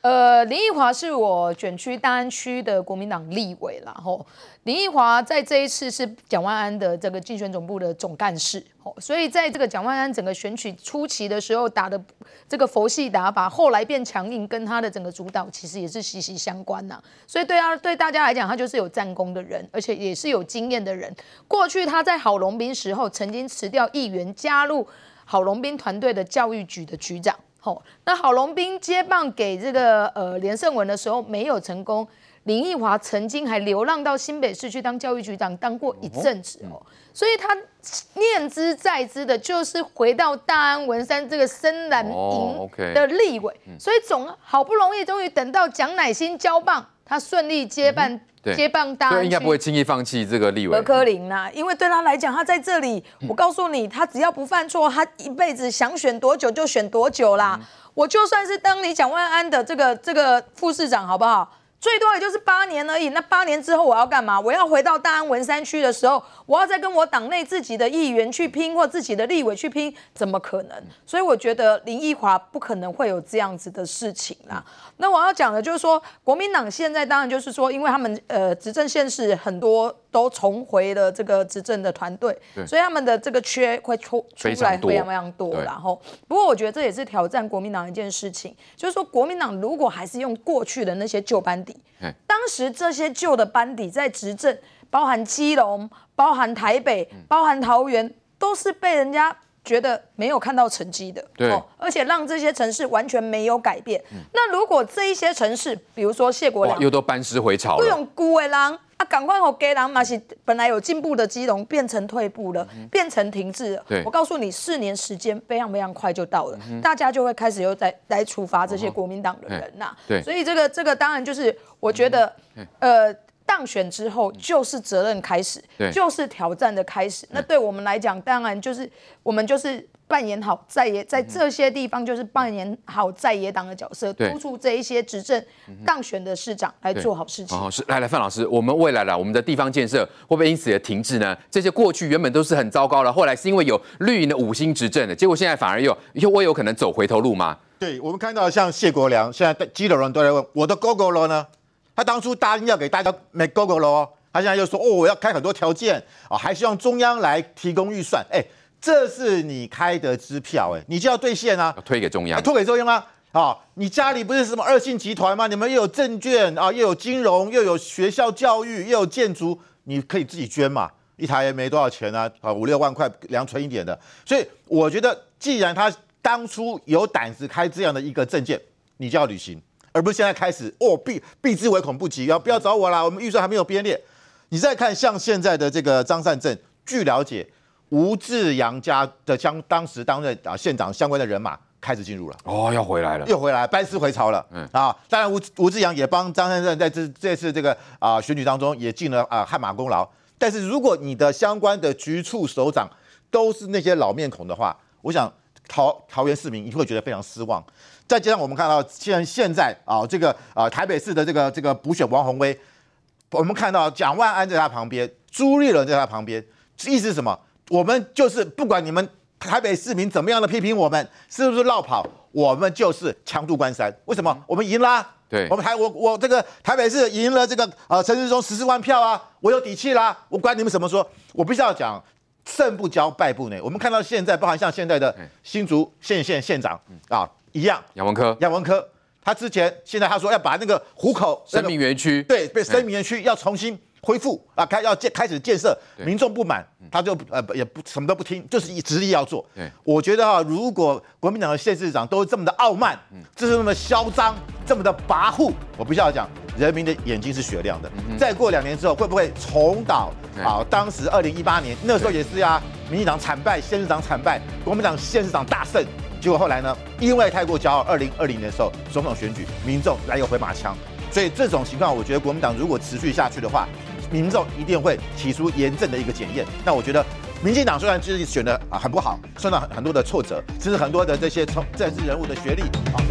[0.04, 3.93] 呃，林奕华是我选区大安区的国民党立委啦。
[3.93, 4.26] 吼，
[4.64, 11.97] 林奕华在这一次是蒋万安的这个竞选总部的总干事，吼，所以在这个蒋万安整个选举初期的时候打的
[12.49, 17.01] 这个佛系打法，后来变强硬，跟他的整个主导其实也是息息相关呐。
[17.26, 21.16] 所以对啊，对大家来讲，他就是有战功的人，而且也是有经验的人。
[21.47, 24.86] 过去他在郝龙斌时候曾经辞掉议员，加入
[25.24, 27.34] 郝龙斌团队的教育局的局长。
[27.66, 32.05] 好，那郝龙斌接棒给这个呃连胜文的时候没有成功，
[32.43, 36.76] 林奕华曾经还流浪到新北市去当教育局长，当过一阵子哦，
[37.14, 37.55] 所以他
[38.16, 48.20] 念之在之的就是回到大安文山这个深蓝营的立委，所以总好不容易终于等到蒋乃新交棒，他顺利接办。
[48.57, 57.57] 接棒大安，应该不会轻易放弃这个立委何科林呐，因为对他来讲，他在这里，我告诉你，他只要不犯错，他一辈子想选多久就选多久啦。
[57.93, 61.49] 我就算是当你蒋万安的这个这个副市长，好不好？
[61.84, 63.09] 最多也就是八年而已。
[63.09, 64.39] 那八年之后我要干嘛？
[64.39, 70.84] 我要回到大安文山区的时候，我要再跟我党内自己的议员去拼，或自己的立委去拼，怎么可能？
[71.05, 74.63] 所以我觉得林奕华不可能会有这样子的事情啦。
[74.95, 82.34] 那我要讲的就是说，国民党现在当然就是说，因为他们呃执政县市很多都重回了这个执政的团队，
[82.65, 85.53] 所以他们的这个缺会出出来非常非常多。
[85.61, 91.72] 然后，不过我觉得这也是挑战国民党一件事情，就是说国民党如果还是用过去的那些旧班底，
[92.28, 94.57] 当时这些旧的班底在执政。
[94.89, 101.26] 包含基隆，包含台北、包含桃园，都是被人家觉得没有看到成绩的。
[101.36, 103.99] 对、哦，而且让这些城市完全没有改变。
[104.11, 108.47] 嗯、那如果这一些城市，比如说谢国梁，又都班师回朝了，不用孤为
[108.98, 109.08] 狼。
[109.10, 113.86] 赶快和给人嘛是本来有进步的基隆变成退步了，嗯、变成停滞了。
[114.04, 119.98] 我告诉你，四年时间非常非常快就到了，嗯、大家就会开始又在来处罚这些国民党的人呐、啊。
[120.08, 123.16] 对，所以这个这个当然就是我觉得，嗯、呃，
[123.46, 127.28] 当选之后就是责任开始，就是挑战的开始。
[127.30, 128.89] 那对我们来讲，当然就是
[129.22, 129.88] 我们就是。
[130.14, 135.43] 扮演好在野，在这些地方就是扮演好在野党的角色，督促这一些执政
[135.84, 137.57] 当选的市长来做好事情。
[137.57, 141.36] 哦，是来来，范老师，我们未来了，我们的地方建设会不会因此而停滞呢？
[141.49, 147.57] 这些过去原本都是很糟糕的，后来是因为有绿营的五星执政的，结果现在反而又又会有可能走回头路吗？
[147.80, 151.47] 对，我们看到像谢国良，现在基隆人都在问我的 Gogoro 呢？
[151.95, 158.45] 他当初答应要给大家买 Gogoro，他现在又说哦，我要开很多条件啊，还希望中央来提供预算，哎。
[158.84, 165.47] 这是你开的支票，哎，你就要兑现啊，推给中央，推给中央啊，啊，你家里不是什么二信集团吗？
[165.47, 173.97] 你们又有证券啊，又有金融，又有学校教育，又有建筑，你可以自己捐嘛，一台也没多少钱啊，啊，五六万块，良存一点的。
[174.25, 175.89] 所以我觉得，既然他
[176.21, 178.59] 当初有胆子开这样的一个证件，
[178.97, 179.57] 你就要履行，
[179.93, 183.01] 而不是现在开始哦，避避之唯恐不及，要不要找我啦？
[183.01, 183.97] 我们预算还没有编列。
[184.49, 187.47] 你再看像现在的这个张善政，据了解。
[187.94, 194.44] 吴志阳家的相当时担任啊县长相关的人马开始进入了哦，要回来了，又回来，班师回朝了。
[194.50, 200.10] 嗯啊，当然吴吴志阳也帮张善政在这这次这个啊选举当中也尽了啊汗马功劳。
[200.39, 202.89] 但是如果你的相关的局处首长
[203.30, 205.32] 都是那些老面孔的话，我想
[205.68, 207.64] 桃桃园市民一定会觉得非常失望。
[208.08, 212.60] 再加上我们看到现现在啊这个啊台北市的这个这个补选王宏威，
[213.30, 216.44] 我们看到蒋万安在他旁边，朱立伦在他旁边，
[216.88, 217.39] 意思是什么？
[217.74, 219.09] 我们就是不管你们
[219.39, 223.91] 台北市民怎么样的批评我们，是不是绕跑，我们就是强渡关山。
[224.05, 224.43] 为什么？
[224.45, 225.03] 我们赢啦！
[225.28, 230.15] 对，我们台我我这个台北市赢了这个呃陈时中十四万票啊，我有底气啦！
[230.30, 231.99] 我管你们怎么说，我必须要讲
[232.45, 233.59] 胜不骄败不馁。
[233.59, 238.88] 我们看到现在，包含像现在的新竹县县县长啊一样，杨文科，杨文科，
[239.19, 243.80] 他之前现在他说要把那个虎口生命园区，对，被生命园区要重新。
[244.06, 245.76] 恢复啊，开要建开始建设，
[246.06, 249.45] 民众不满，他就呃也不什么都不听，就是以执意要做。
[249.56, 254.36] 对，我觉得哈，如果国民党的县市长都这么的傲慢，嗯，就是那么嚣张，
[254.66, 257.89] 这么的跋扈，我必须要讲，人民的眼睛是雪亮的。
[258.20, 260.12] 再过两年之后，会不会重蹈
[260.43, 260.60] 啊？
[260.70, 265.82] 当时二零一八年那时候也是呀，民进党惨败，县市长惨败，国民党县市长大胜，
[266.20, 270.76] 结果后来呢，因为太过骄傲，二零二零年的时候总统选举，民众来个回马枪，
[271.10, 273.66] 所以这种情况，我觉得国民党如果持续下去的话。
[274.14, 276.45] 民众一定会提出严正的一个检验。
[276.64, 277.03] 那我觉得，
[277.43, 282.61] 民进党虽然自己选的啊很不好，受到很很多的挫折，甚至很多的这些从政治人物的学历
[282.93, 283.01] 啊。